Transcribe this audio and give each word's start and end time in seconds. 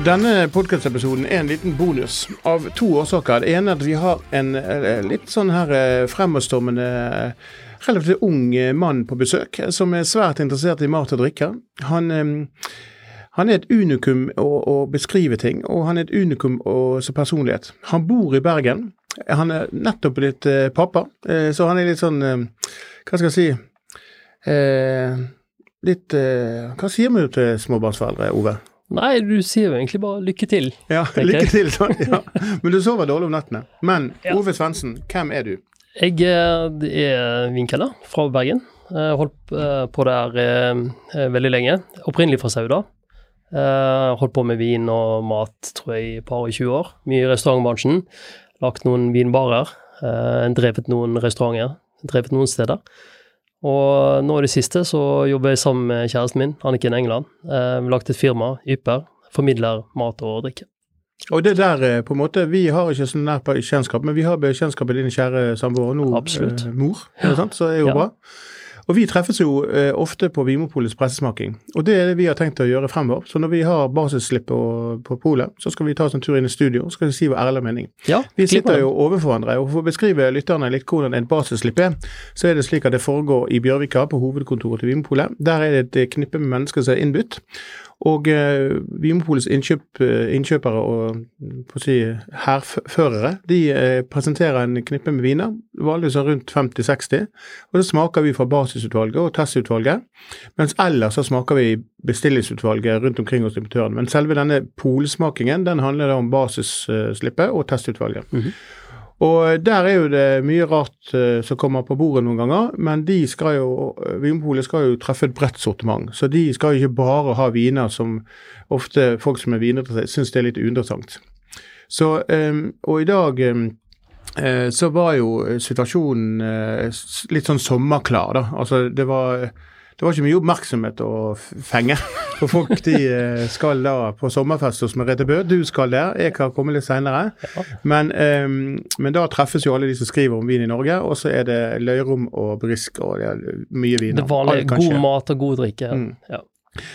Denne 0.00 0.48
podkastepisoden 0.48 1.26
er 1.28 1.42
en 1.42 1.48
liten 1.50 1.74
bonus 1.76 2.22
av 2.48 2.70
to 2.72 2.86
årsaker. 3.02 3.42
Det 3.42 3.50
ene 3.52 3.68
er 3.68 3.76
at 3.76 3.82
vi 3.84 3.96
har 4.00 4.22
en 4.32 4.54
eh, 4.56 5.02
litt 5.04 5.28
sånn 5.28 5.50
her 5.52 5.72
eh, 5.76 6.04
fremadstormende, 6.08 6.86
eh, 6.86 7.58
relativt 7.84 8.24
ung 8.24 8.46
mann 8.80 9.02
på 9.04 9.18
besøk, 9.20 9.60
som 9.68 9.92
er 9.92 10.08
svært 10.08 10.40
interessert 10.40 10.80
i 10.80 10.88
mat 10.88 11.12
og 11.12 11.20
drikke. 11.20 11.50
Han, 11.90 12.08
han 13.36 13.52
er 13.52 13.60
et 13.60 13.68
unikum 13.68 14.30
å, 14.40 14.46
å 14.72 14.76
beskrive 14.88 15.36
ting, 15.36 15.60
og 15.68 15.84
han 15.90 16.00
er 16.00 16.08
et 16.08 16.16
unikum 16.16 16.56
som 17.04 17.18
personlighet. 17.20 17.68
Han 17.92 18.08
bor 18.08 18.32
i 18.36 18.40
Bergen. 18.44 18.94
Han 19.28 19.52
er 19.52 19.68
nettopp 19.68 20.16
blitt 20.16 20.48
pappa, 20.72 21.04
så 21.28 21.68
han 21.68 21.82
er 21.82 21.90
litt 21.90 22.00
sånn 22.00 22.22
Hva 22.22 23.18
skal 23.18 23.26
jeg 23.26 23.36
si 23.36 23.48
Litt 25.90 26.14
Hva 26.14 26.92
sier 26.94 27.10
man 27.10 27.32
til 27.34 27.56
småbarnsforeldre, 27.58 28.30
Ove? 28.38 28.54
Nei, 28.90 29.20
du 29.22 29.36
sier 29.46 29.68
jo 29.70 29.76
egentlig 29.78 30.00
bare 30.02 30.20
lykke 30.26 30.46
til. 30.50 30.70
Ja, 30.90 31.04
tenker 31.06 31.28
lykke 31.30 31.50
til. 31.52 31.68
Sånn, 31.74 31.92
ja. 32.02 32.18
Men 32.62 32.72
du 32.74 32.80
sover 32.82 33.06
dårlig 33.10 33.28
om 33.30 33.34
nettene. 33.36 33.64
Men 33.86 34.10
Ja. 34.26 34.34
Ove 34.38 34.54
Svendsen, 34.56 34.96
hvem 35.12 35.30
er 35.36 35.46
du? 35.46 35.52
Jeg 36.00 36.16
eh, 36.26 36.88
er 37.06 37.50
vinkeller 37.54 37.92
fra 38.06 38.28
Bergen. 38.34 38.62
Jeg 38.90 39.16
holdt 39.20 39.54
eh, 39.54 39.84
på 39.94 40.06
der 40.08 40.34
eh, 40.42 41.28
veldig 41.34 41.52
lenge. 41.54 41.76
Opprinnelig 42.10 42.40
fra 42.42 42.50
Sauda. 42.50 42.80
Eh, 43.50 44.10
Holdt 44.20 44.34
på 44.36 44.44
med 44.46 44.58
vin 44.60 44.84
og 44.90 45.24
mat, 45.26 45.72
tror 45.78 45.96
jeg, 45.96 46.04
i 46.06 46.18
et 46.20 46.26
par 46.26 46.44
og 46.46 46.52
20 46.54 46.74
år. 46.80 46.90
Mye 47.10 47.24
i 47.24 47.30
restaurantbransjen. 47.30 48.02
Lagt 48.62 48.84
noen 48.86 49.08
vinbarer. 49.14 49.70
eh, 50.02 50.48
Drevet 50.54 50.90
noen 50.90 51.18
restauranter. 51.22 51.76
Drevet 52.06 52.30
noen 52.34 52.46
steder. 52.50 52.78
Og 53.62 54.24
nå 54.24 54.38
i 54.38 54.42
det 54.46 54.50
siste 54.50 54.84
så 54.88 55.00
jobber 55.28 55.52
jeg 55.52 55.58
sammen 55.60 55.86
med 55.90 56.08
kjæresten 56.08 56.38
min, 56.40 56.56
Anniken 56.64 56.94
Engeland. 56.96 57.26
Eh, 57.44 57.80
lagt 57.92 58.08
et 58.10 58.16
firma, 58.16 58.54
Ypper. 58.66 59.02
Formidler 59.34 59.82
mat 60.00 60.22
og 60.26 60.42
drikke. 60.46 60.64
Og 61.30 61.42
det 61.44 61.58
der, 61.58 61.82
eh, 61.84 62.00
på 62.02 62.14
en 62.14 62.18
måte, 62.22 62.46
Vi 62.48 62.66
har 62.72 62.88
ikke 62.90 63.06
så 63.06 63.18
nær 63.18 63.38
bekjentskap, 63.44 64.02
men 64.04 64.14
vi 64.14 64.22
har 64.22 64.36
bekjentskap 64.36 64.86
med 64.88 64.96
din 64.96 65.10
kjære 65.12 65.56
samboer, 65.58 65.94
nå 65.94 66.16
Absolutt. 66.16 66.64
eh, 66.66 66.72
mor. 66.72 66.96
ja. 67.22 67.34
sant? 67.34 67.52
Så 67.54 67.68
det 67.68 67.76
er 67.76 67.80
jo 67.80 67.86
Ja. 67.88 67.92
bra. 67.94 68.10
Og 68.90 68.96
vi 68.96 69.04
treffes 69.06 69.38
jo 69.38 69.60
eh, 69.70 69.92
ofte 69.94 70.26
på 70.34 70.42
Vinmonopolets 70.48 70.96
pressesmaking, 70.98 71.52
og 71.78 71.84
det 71.86 71.94
er 71.94 72.08
det 72.10 72.16
vi 72.18 72.26
har 72.26 72.34
tenkt 72.38 72.58
å 72.58 72.66
gjøre 72.66 72.88
fremover. 72.90 73.28
Så 73.30 73.38
når 73.38 73.52
vi 73.52 73.60
har 73.62 73.92
basisslipp 73.94 74.48
på, 74.50 74.58
på 75.06 75.16
polet, 75.22 75.52
så 75.62 75.70
skal 75.70 75.86
vi 75.86 75.94
ta 75.94 76.08
oss 76.08 76.16
en 76.18 76.24
tur 76.24 76.34
inn 76.34 76.48
i 76.48 76.50
studio 76.50 76.88
og 76.88 76.94
skal 76.94 77.12
vi 77.12 77.14
si 77.14 77.28
vår 77.30 77.38
ærlige 77.38 77.66
mening. 77.68 77.86
Ja, 78.10 78.24
Vi 78.34 78.48
sitter 78.50 78.80
jo 78.82 78.88
overfor 78.90 79.30
hverandre, 79.30 79.60
og 79.62 79.68
for 79.70 79.84
å 79.84 79.86
beskrive 79.86 80.26
lytterne 80.34 80.72
litt 80.74 80.88
hvordan 80.90 81.14
et 81.14 81.28
basisslipp 81.30 81.78
er, 81.78 81.94
så 82.34 82.50
er 82.50 82.58
det 82.58 82.66
slik 82.66 82.88
at 82.88 82.96
det 82.96 83.02
foregår 83.04 83.46
i 83.54 83.62
Bjørvika, 83.62 84.08
på 84.10 84.18
hovedkontoret 84.18 84.82
til 84.82 84.90
Vimopolet. 84.90 85.38
Der 85.38 85.62
er 85.62 85.78
det 85.86 86.02
et 86.02 86.10
knippe 86.16 86.40
med 86.42 86.50
mennesker 86.50 86.82
som 86.82 86.96
er 86.96 87.04
innbudt. 87.04 87.38
Og 88.08 88.28
eh, 88.32 88.78
Vinmonopolets 89.02 89.46
innkjøp, 89.52 90.00
eh, 90.00 90.30
innkjøpere 90.32 90.80
og 90.80 91.80
si, 91.82 91.98
hærførere 92.46 93.34
de 93.48 93.58
eh, 93.74 94.00
presenterer 94.08 94.62
en 94.64 94.80
knippe 94.88 95.12
med 95.12 95.26
viner, 95.26 95.52
vanligvis 95.84 96.16
rundt 96.16 96.52
50-60. 96.52 97.26
Og 97.72 97.78
så 97.78 97.84
smaker 97.90 98.24
vi 98.26 98.34
fra 98.36 98.46
basisutvalget 98.50 99.20
og 99.20 99.32
testutvalget, 99.36 100.04
mens 100.60 100.74
ellers 100.80 101.18
så 101.18 101.24
smaker 101.26 101.58
vi 101.58 101.68
bestillingsutvalget 102.06 103.02
rundt 103.02 103.18
omkring 103.18 103.42
hos 103.44 103.56
importøren. 103.56 103.94
Men 103.94 104.08
selve 104.08 104.36
denne 104.38 104.62
polsmakingen 104.80 105.66
den 105.66 105.82
handler 105.84 106.12
da 106.12 106.20
om 106.20 106.30
basisslippet 106.30 107.50
og 107.50 107.66
testutvalget. 107.68 108.30
Og 109.20 109.60
der 109.60 109.84
er 109.84 109.96
jo 109.98 110.06
det 110.08 110.44
mye 110.48 110.64
rart 110.64 111.10
eh, 111.12 111.42
som 111.44 111.58
kommer 111.60 111.84
på 111.84 111.96
bordet 112.00 112.22
noen 112.24 112.38
ganger, 112.40 112.70
men 112.80 113.02
de 113.04 113.18
skal 113.28 113.58
jo, 113.58 113.72
Vinmopolet 114.22 114.64
skal 114.64 114.86
jo 114.86 115.00
treffe 115.02 115.28
et 115.28 115.34
bredt 115.36 115.60
sortiment. 115.60 116.08
Så 116.16 116.30
de 116.32 116.46
skal 116.56 116.72
jo 116.72 116.86
ikke 116.86 117.02
bare 117.02 117.34
ha 117.36 117.50
viner 117.52 117.92
som 117.92 118.22
ofte 118.72 119.18
folk 119.20 119.42
som 119.42 119.52
er 119.52 119.60
vininteressert 119.60 120.08
syns 120.08 120.32
det 120.32 120.40
er 120.40 120.48
litt 120.48 120.62
uinteressant. 120.62 121.18
Så, 121.90 122.22
eh, 122.32 122.62
og 122.88 123.02
i 123.02 123.08
dag 123.08 123.40
eh, 123.44 123.50
eh, 123.50 123.68
så 124.70 124.88
var 124.94 125.16
jo 125.18 125.58
situasjonen 125.58 126.44
eh, 126.44 127.00
litt 127.34 127.50
sånn 127.50 127.58
sommerklar, 127.62 128.36
da. 128.36 128.44
Altså 128.62 128.84
det 128.88 129.08
var 129.08 129.50
det 130.00 130.06
var 130.06 130.14
ikke 130.16 130.24
mye 130.24 130.36
oppmerksomhet 130.38 131.00
å 131.04 131.14
fenge. 131.36 131.92
For 132.38 132.48
folk 132.48 132.70
de 132.86 132.94
eh, 133.04 133.42
skal 133.52 133.82
da 133.84 134.14
på 134.16 134.30
sommerfest 134.32 134.86
hos 134.86 134.94
Merete 134.96 135.26
Bø. 135.28 135.42
Du 135.44 135.58
skal 135.68 135.92
der, 135.92 136.14
jeg 136.16 136.32
kan 136.38 136.54
komme 136.56 136.72
litt 136.72 136.86
seinere. 136.86 137.34
Men, 137.84 138.08
eh, 138.16 138.46
men 138.48 139.12
da 139.12 139.26
treffes 139.28 139.68
jo 139.68 139.74
alle 139.76 139.90
de 139.90 139.98
som 139.98 140.08
skriver 140.08 140.38
om 140.38 140.48
vin 140.48 140.64
i 140.64 140.70
Norge, 140.70 140.96
og 141.04 141.20
så 141.20 141.28
er 141.34 141.44
det 141.50 141.60
løyrom 141.84 142.30
og 142.32 142.54
brisk 142.62 143.02
og 143.04 143.20
det 143.20 143.58
mye 143.76 144.00
viner. 144.00 144.22
Det 144.22 144.28
var 144.32 144.54
skje. 144.54 144.64
god 144.72 144.98
mat 145.04 145.34
og 145.34 145.44
god 145.44 145.60
drikke. 145.66 145.92
Mm. 145.92 146.08
Ja. 146.32 146.40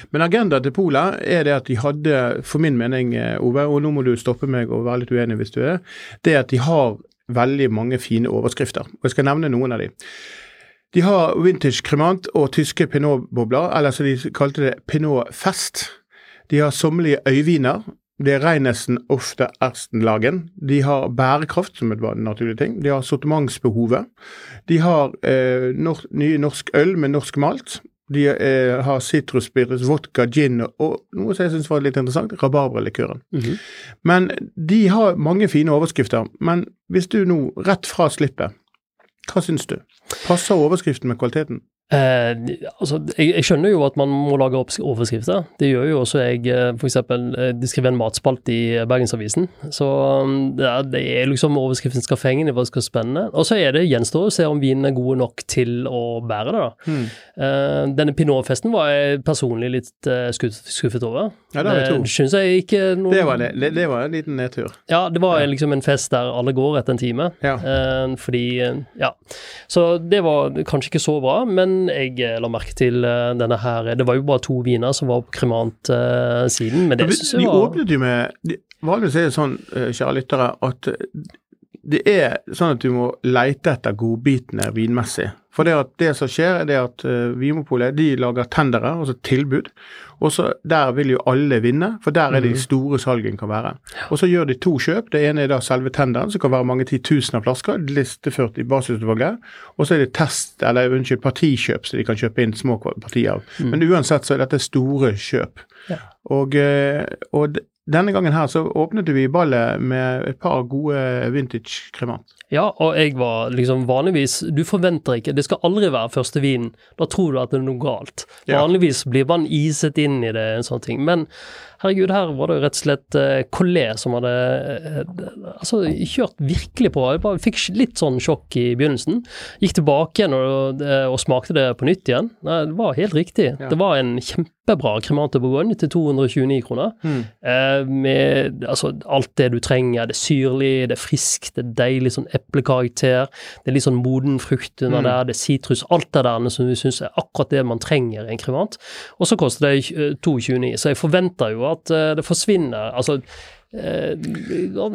Men 0.09 0.25
agendaen 0.25 0.65
til 0.65 0.73
Polet 0.73 1.21
er 1.21 1.45
det 1.45 1.53
at 1.59 1.69
de 1.69 1.77
hadde, 1.77 2.21
for 2.41 2.63
min 2.63 2.81
mening, 2.81 3.13
eh, 3.13 3.35
Ove, 3.37 3.67
og 3.69 3.85
nå 3.85 3.93
må 3.93 4.01
du 4.01 4.15
stoppe 4.17 4.49
meg 4.49 4.73
og 4.73 4.87
være 4.89 5.03
litt 5.03 5.13
uenig 5.13 5.37
hvis 5.43 5.53
du 5.53 5.61
er, 5.61 5.83
det 6.25 6.39
at 6.41 6.49
de 6.49 6.57
har 6.57 6.97
veldig 7.29 7.71
mange 7.73 7.99
fine 7.99 8.29
overskrifter. 8.29 8.81
Og 8.81 9.07
jeg 9.07 9.15
skal 9.15 9.29
nevne 9.29 9.49
noen 9.49 9.75
av 9.75 9.81
de. 9.81 9.89
De 10.95 11.03
har 11.03 11.35
vintage 11.43 11.83
kremant 11.83 12.27
og 12.33 12.53
tyske 12.55 12.87
pinot-bobler, 12.87 13.71
eller 13.75 13.91
som 13.91 14.07
de 14.07 14.31
kalte 14.35 14.63
det, 14.63 14.73
pinot 14.87 15.33
fest. 15.35 15.89
De 16.51 16.61
har 16.63 16.71
sommerlige 16.71 17.19
øyviner. 17.27 17.83
Det 18.15 18.31
er 18.31 18.45
Reinessen 18.45 19.01
ofte 19.11 19.49
Erstenlagen. 19.61 20.45
De 20.55 20.81
har 20.85 21.09
bærekraft 21.11 21.77
som 21.77 21.91
et 21.91 21.99
naturlig 22.15 22.57
ting. 22.57 22.77
De 22.83 22.93
har 22.93 23.01
sortimentsbehovet. 23.01 24.05
De 24.69 24.79
har 24.79 25.11
eh, 25.23 25.75
nor 25.75 25.99
ny 26.11 26.37
norsk 26.39 26.69
øl 26.73 26.97
med 26.97 27.11
norsk 27.11 27.37
malt. 27.37 27.81
De 28.13 28.27
eh, 28.29 28.83
har 28.85 28.99
sitrusspirus, 29.01 29.85
vodka, 29.87 30.27
gin 30.29 30.61
og, 30.61 30.99
noe 31.17 31.33
som 31.33 31.47
jeg 31.47 31.55
syns 31.55 31.69
var 31.71 31.81
litt 31.81 31.97
interessant, 31.97 32.35
rabarbralikøren. 32.41 33.23
Mhm. 33.33 33.55
Men 34.03 34.29
de 34.55 34.87
har 34.93 35.17
mange 35.17 35.49
fine 35.49 35.73
overskrifter. 35.73 36.27
Men 36.39 36.67
hvis 36.89 37.09
du 37.09 37.23
nå, 37.25 37.39
rett 37.65 37.89
fra 37.89 38.09
slippet, 38.13 38.53
hva 39.31 39.41
syns 39.41 39.65
du? 39.65 39.79
Passer 40.27 40.55
overskriften 40.55 41.09
med 41.09 41.17
kvaliteten? 41.17 41.63
Eh, 41.93 42.31
altså, 42.81 42.97
jeg, 43.13 43.27
jeg 43.35 43.45
skjønner 43.45 43.69
jo 43.69 43.83
at 43.85 43.97
man 43.99 44.09
må 44.09 44.39
lage 44.41 44.57
overskrifter. 44.57 45.43
Det 45.61 45.69
gjør 45.69 45.89
jo 45.91 45.99
også 46.01 46.23
jeg, 46.23 46.39
F.eks. 46.49 46.79
for 46.81 46.89
eksempel. 46.89 47.27
eh, 47.37 47.51
De 47.61 47.69
skriver 47.69 47.91
en 47.91 47.99
matspalt 47.99 48.49
i 48.49 48.59
Bergensavisen. 48.89 49.45
Så 49.69 49.85
ja, 50.57 50.79
det 50.81 51.03
er, 51.03 51.29
liksom 51.29 51.59
overskriften 51.61 52.01
skal 52.01 52.17
fenge, 52.17 52.47
det 52.49 52.67
skal 52.71 52.85
spenne. 52.85 53.27
Og 53.33 53.45
så 53.45 53.59
er 53.61 53.77
det 53.77 53.85
gjenstår 53.85 54.29
å 54.29 54.33
se 54.33 54.47
om 54.49 54.61
vinen 54.63 54.89
er 54.89 54.95
gode 54.97 55.19
nok 55.21 55.45
til 55.51 55.85
å 55.85 56.01
bære 56.25 56.55
det, 56.55 56.63
da. 56.63 56.71
Hmm. 56.87 57.05
Eh, 57.37 57.81
denne 57.99 58.15
pinotfesten 58.17 58.73
var 58.73 58.89
jeg 58.89 59.21
personlig 59.27 59.71
litt 59.77 60.09
eh, 60.09 60.31
skuff, 60.35 60.57
skuffet 60.65 61.05
over. 61.05 61.29
Ja, 61.53 61.61
det. 61.63 61.77
Det 61.85 62.09
syns 62.09 62.33
jeg 62.33 62.65
ikke 62.65 62.81
noen... 62.97 63.13
Det 63.13 63.27
var, 63.29 63.39
det, 63.45 63.71
det, 63.77 63.85
var 63.91 64.07
en 64.07 64.17
liten 64.17 64.39
nedtur. 64.41 64.73
Ja, 64.91 65.05
det 65.13 65.21
var 65.23 65.45
liksom 65.45 65.75
en 65.75 65.85
fest 65.85 66.09
der 66.15 66.33
alle 66.33 66.55
går 66.55 66.81
etter 66.81 66.95
en 66.95 67.03
time. 67.03 67.29
Ja. 67.45 67.55
Eh, 67.61 68.17
fordi 68.25 68.45
eh, 68.65 68.81
Ja. 68.99 69.13
Så 69.71 69.85
det 70.01 70.23
var 70.25 70.55
kanskje 70.67 70.95
ikke 70.95 71.03
så 71.03 71.19
bra, 71.21 71.37
men 71.45 71.74
jeg 71.91 72.19
eh, 72.23 72.37
la 72.41 72.49
merke 72.51 72.75
til 72.77 73.05
eh, 73.07 73.31
denne 73.39 73.57
her. 73.61 73.93
Det 73.97 74.07
var 74.07 74.19
jo 74.19 74.27
bare 74.27 74.43
to 74.45 74.59
viner 74.65 74.95
som 74.95 75.11
var 75.11 75.25
på 75.25 75.35
kremantsiden, 75.41 76.87
men 76.89 76.99
det 76.99 77.09
vi, 77.11 77.17
syns 77.19 77.35
jeg 77.35 77.45
var 77.45 77.59
De 77.59 77.65
åpnet 77.69 77.95
jo 77.95 78.01
med 78.01 78.55
Vanligvis 78.85 79.15
er 79.17 79.27
det 79.29 79.35
sånn, 79.35 79.55
eh, 79.73 79.89
kjære 79.95 80.15
lyttere, 80.19 80.47
at 80.67 80.89
eh, 80.91 81.05
det 81.85 82.01
er 82.09 82.39
sånn 82.53 82.75
at 82.75 82.83
du 82.83 82.91
må 82.93 83.09
leite 83.27 83.75
etter 83.75 83.95
godbitene 83.97 84.71
vinmessig. 84.73 85.29
For 85.55 85.63
det, 85.63 85.75
at 85.77 85.91
det 86.01 86.09
som 86.17 86.27
skjer, 86.27 86.61
er 86.61 86.67
det 86.67 86.75
at 86.75 87.03
uh, 87.07 87.35
Vinmonopolet 87.39 87.95
de 87.95 88.09
lager 88.19 88.47
tendere, 88.51 88.91
altså 88.91 89.15
tilbud. 89.23 89.69
Og 90.19 90.31
så 90.31 90.49
Der 90.67 90.91
vil 90.95 91.13
jo 91.13 91.21
alle 91.27 91.61
vinne, 91.63 91.93
for 92.03 92.11
der 92.11 92.35
er 92.35 92.43
de 92.43 92.53
store 92.59 92.99
salgene 92.99 93.37
kan 93.37 93.49
være. 93.49 93.75
Og 94.11 94.19
så 94.19 94.27
gjør 94.27 94.49
de 94.49 94.57
to 94.59 94.77
kjøp. 94.79 95.11
Det 95.11 95.21
ene 95.29 95.43
er 95.43 95.51
da 95.51 95.59
selve 95.63 95.91
tenderen, 95.95 96.31
som 96.31 96.41
kan 96.41 96.51
være 96.51 96.67
mange 96.67 96.87
titusener 96.89 97.43
flasker, 97.43 97.77
listeført 97.77 98.57
i 98.57 98.63
basisutvalget. 98.63 99.37
Og 99.77 99.87
så 99.87 99.95
er 99.95 100.03
det 100.03 100.13
test, 100.15 100.63
eller 100.63 100.91
unnskyld, 100.91 101.21
partikjøp, 101.23 101.85
så 101.85 101.97
de 101.97 102.07
kan 102.07 102.19
kjøpe 102.19 102.43
inn 102.43 102.55
små 102.55 102.79
partier. 102.79 103.31
av. 103.35 103.43
Men 103.59 103.83
uansett 103.83 104.25
så 104.25 104.35
er 104.35 104.43
dette 104.43 104.59
store 104.59 105.13
kjøp. 105.13 105.63
Ja. 105.89 106.01
Og, 106.35 106.55
eh, 106.55 107.05
og 107.31 107.59
denne 107.85 108.13
gangen 108.15 108.33
her 108.33 108.47
så 108.49 108.63
åpnet 108.65 109.09
vi 109.13 109.27
ballet 109.29 109.81
med 109.81 110.25
et 110.25 110.39
par 110.41 110.63
gode 110.69 110.97
vintage 111.35 111.91
kremant. 111.93 112.25
Ja, 112.53 112.71
og 112.81 112.97
jeg 112.97 113.15
var 113.17 113.49
liksom 113.53 113.87
vanligvis 113.89 114.43
Du 114.53 114.61
forventer 114.67 115.17
ikke 115.17 115.33
Det 115.33 115.47
skal 115.47 115.63
aldri 115.65 115.87
være 115.89 116.11
første 116.13 116.41
vinen. 116.43 116.75
Da 116.99 117.07
tror 117.09 117.33
du 117.33 117.39
at 117.41 117.53
det 117.53 117.59
er 117.59 117.65
noe 117.65 117.81
galt. 117.81 118.25
Vanligvis 118.49 119.03
blir 119.09 119.25
man 119.29 119.47
iset 119.49 119.97
inn 120.01 120.23
i 120.23 120.33
det, 120.33 120.45
en 120.55 120.65
sånn 120.65 120.83
ting. 120.85 121.01
Men 121.05 121.25
herregud, 121.85 122.11
her 122.15 122.33
var 122.35 122.49
det 122.51 122.57
jo 122.59 122.63
rett 122.65 122.79
og 122.79 122.81
slett 122.81 123.19
Collé 123.53 123.75
Collet 123.75 123.99
som 124.01 124.15
hadde 124.17 124.31
eh, 124.31 124.99
altså 125.59 125.81
kjørt 125.91 126.35
virkelig 126.41 126.91
på. 126.95 127.05
Jeg 127.13 127.23
bare 127.23 127.41
fikk 127.43 127.61
litt 127.77 127.99
sånn 128.01 128.19
sjokk 128.23 128.55
i 128.59 128.65
begynnelsen. 128.77 129.21
Gikk 129.63 129.77
tilbake 129.79 130.21
igjen 130.23 130.35
og, 130.37 130.81
eh, 130.85 131.05
og 131.11 131.19
smakte 131.21 131.55
det 131.57 131.67
på 131.79 131.87
nytt 131.89 132.09
igjen. 132.11 132.29
Det 132.45 132.75
var 132.77 132.97
helt 132.97 133.15
riktig. 133.17 133.51
Ja. 133.59 133.69
Det 133.71 133.77
var 133.79 133.97
en 133.99 134.15
kjempebra 134.21 134.95
Cremante 135.05 135.39
Bourgogne 135.41 135.75
til 135.77 135.89
229 135.93 136.61
kroner. 136.65 136.93
Eh, 137.05 137.83
med 137.85 138.63
altså, 138.65 138.93
alt 139.05 139.31
det 139.37 139.51
du 139.53 139.59
trenger. 139.63 140.07
Det 140.09 140.15
er 140.15 140.21
syrlig, 140.21 140.73
det 140.89 140.95
er 140.97 141.01
friskt, 141.03 141.53
det 141.57 141.65
er 141.65 141.75
deilig 141.83 142.15
sånn 142.15 142.29
eplekarakter. 142.35 143.27
Det 143.63 143.71
er 143.71 143.75
litt 143.77 143.85
sånn 143.87 144.01
moden 144.01 144.39
frukt 144.41 144.81
under 144.81 144.99
Mm. 145.01 145.03
der, 145.03 145.23
det 145.25 145.35
er 145.35 145.41
sitrus. 145.43 145.83
Alt 145.91 146.11
det 146.13 146.23
der 146.23 146.49
som 146.49 146.67
vi 146.67 146.75
syns 146.75 147.01
er 147.01 147.09
akkurat 147.17 147.49
det 147.49 147.65
man 147.65 147.79
trenger 147.79 148.25
i 148.25 148.31
en 148.31 148.37
kremant. 148.41 148.77
Og 149.19 149.27
så 149.27 149.35
koster 149.37 149.67
det 149.67 149.91
eh, 149.91 150.15
229, 150.23 150.77
så 150.77 150.89
jeg 150.93 150.97
forventer 150.97 151.51
jo 151.51 151.65
at 151.69 151.74
eh, 151.91 152.15
det 152.15 152.25
forsvinner. 152.25 152.91
Altså, 152.91 153.19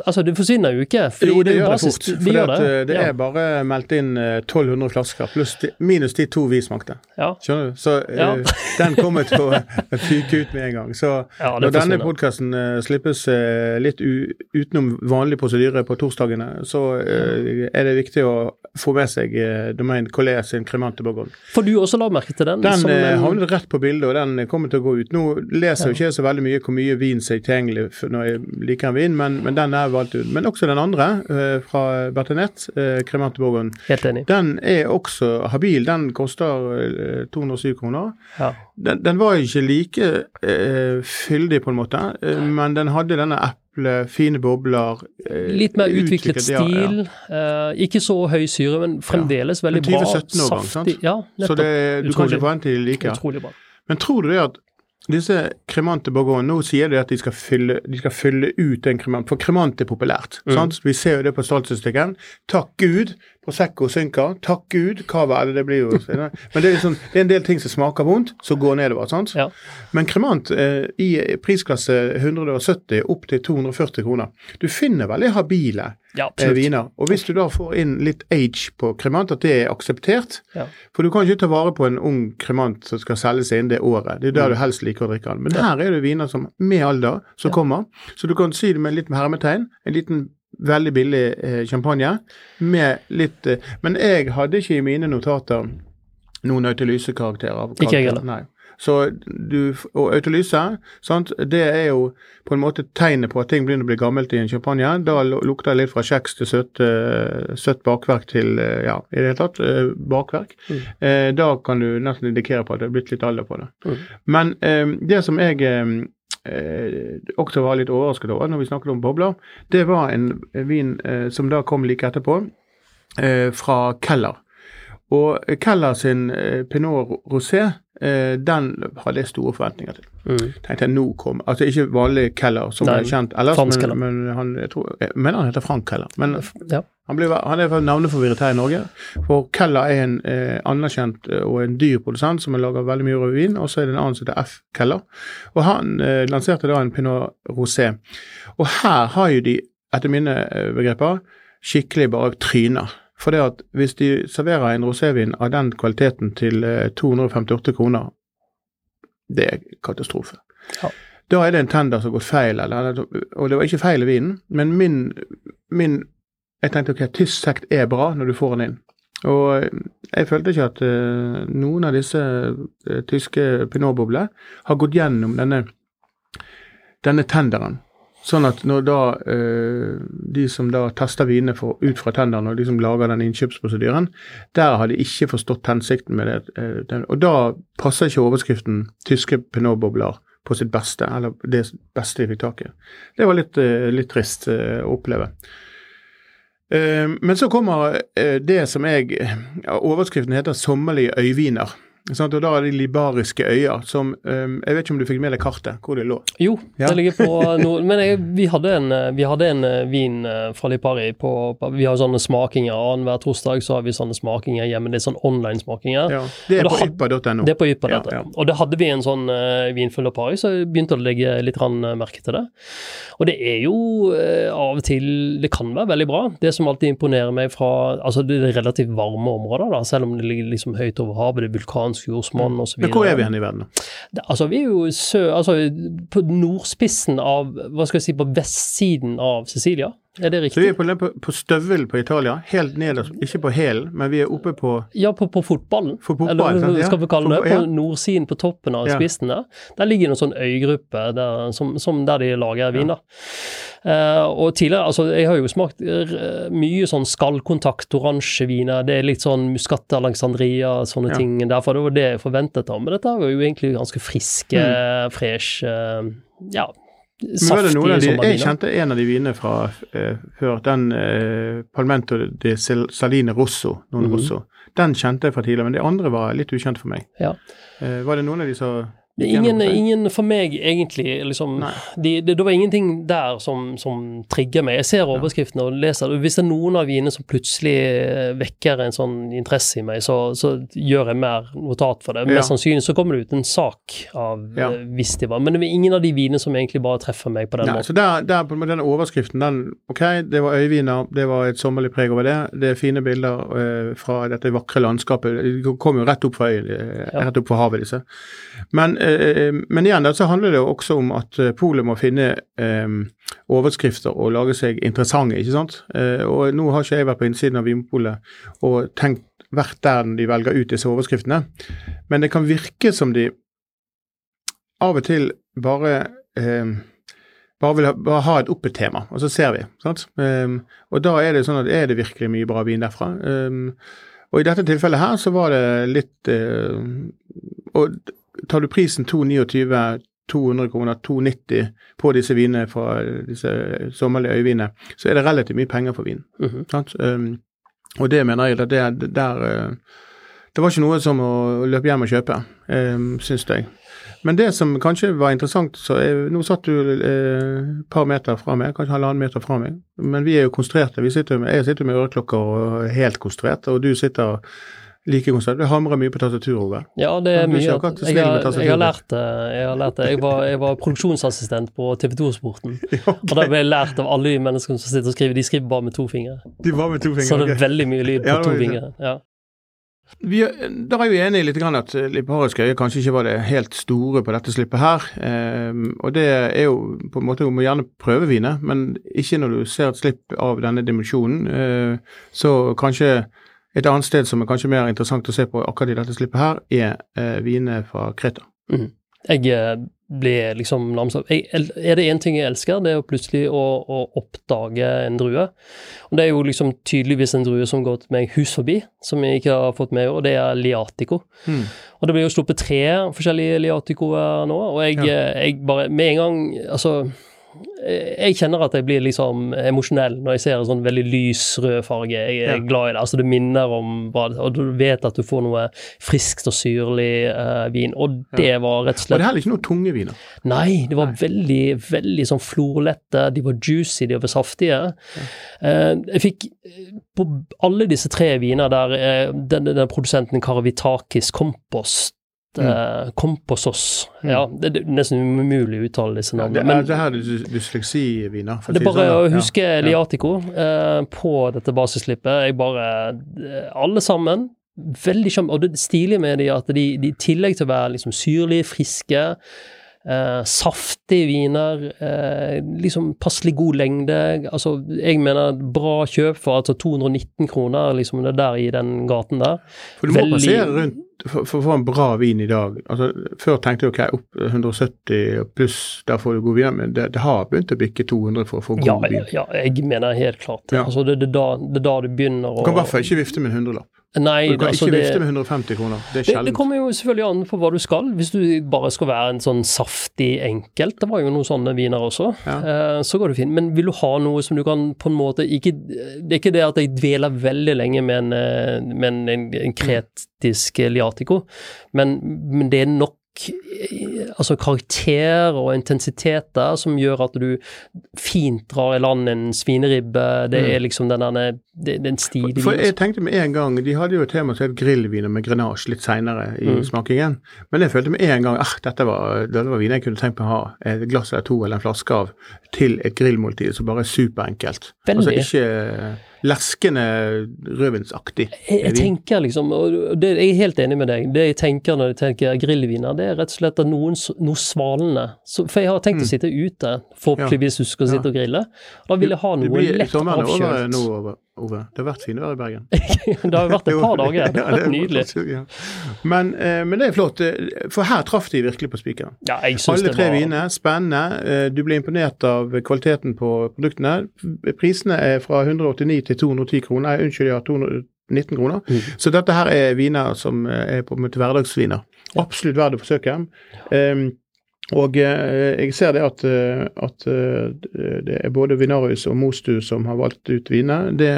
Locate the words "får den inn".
168.36-168.74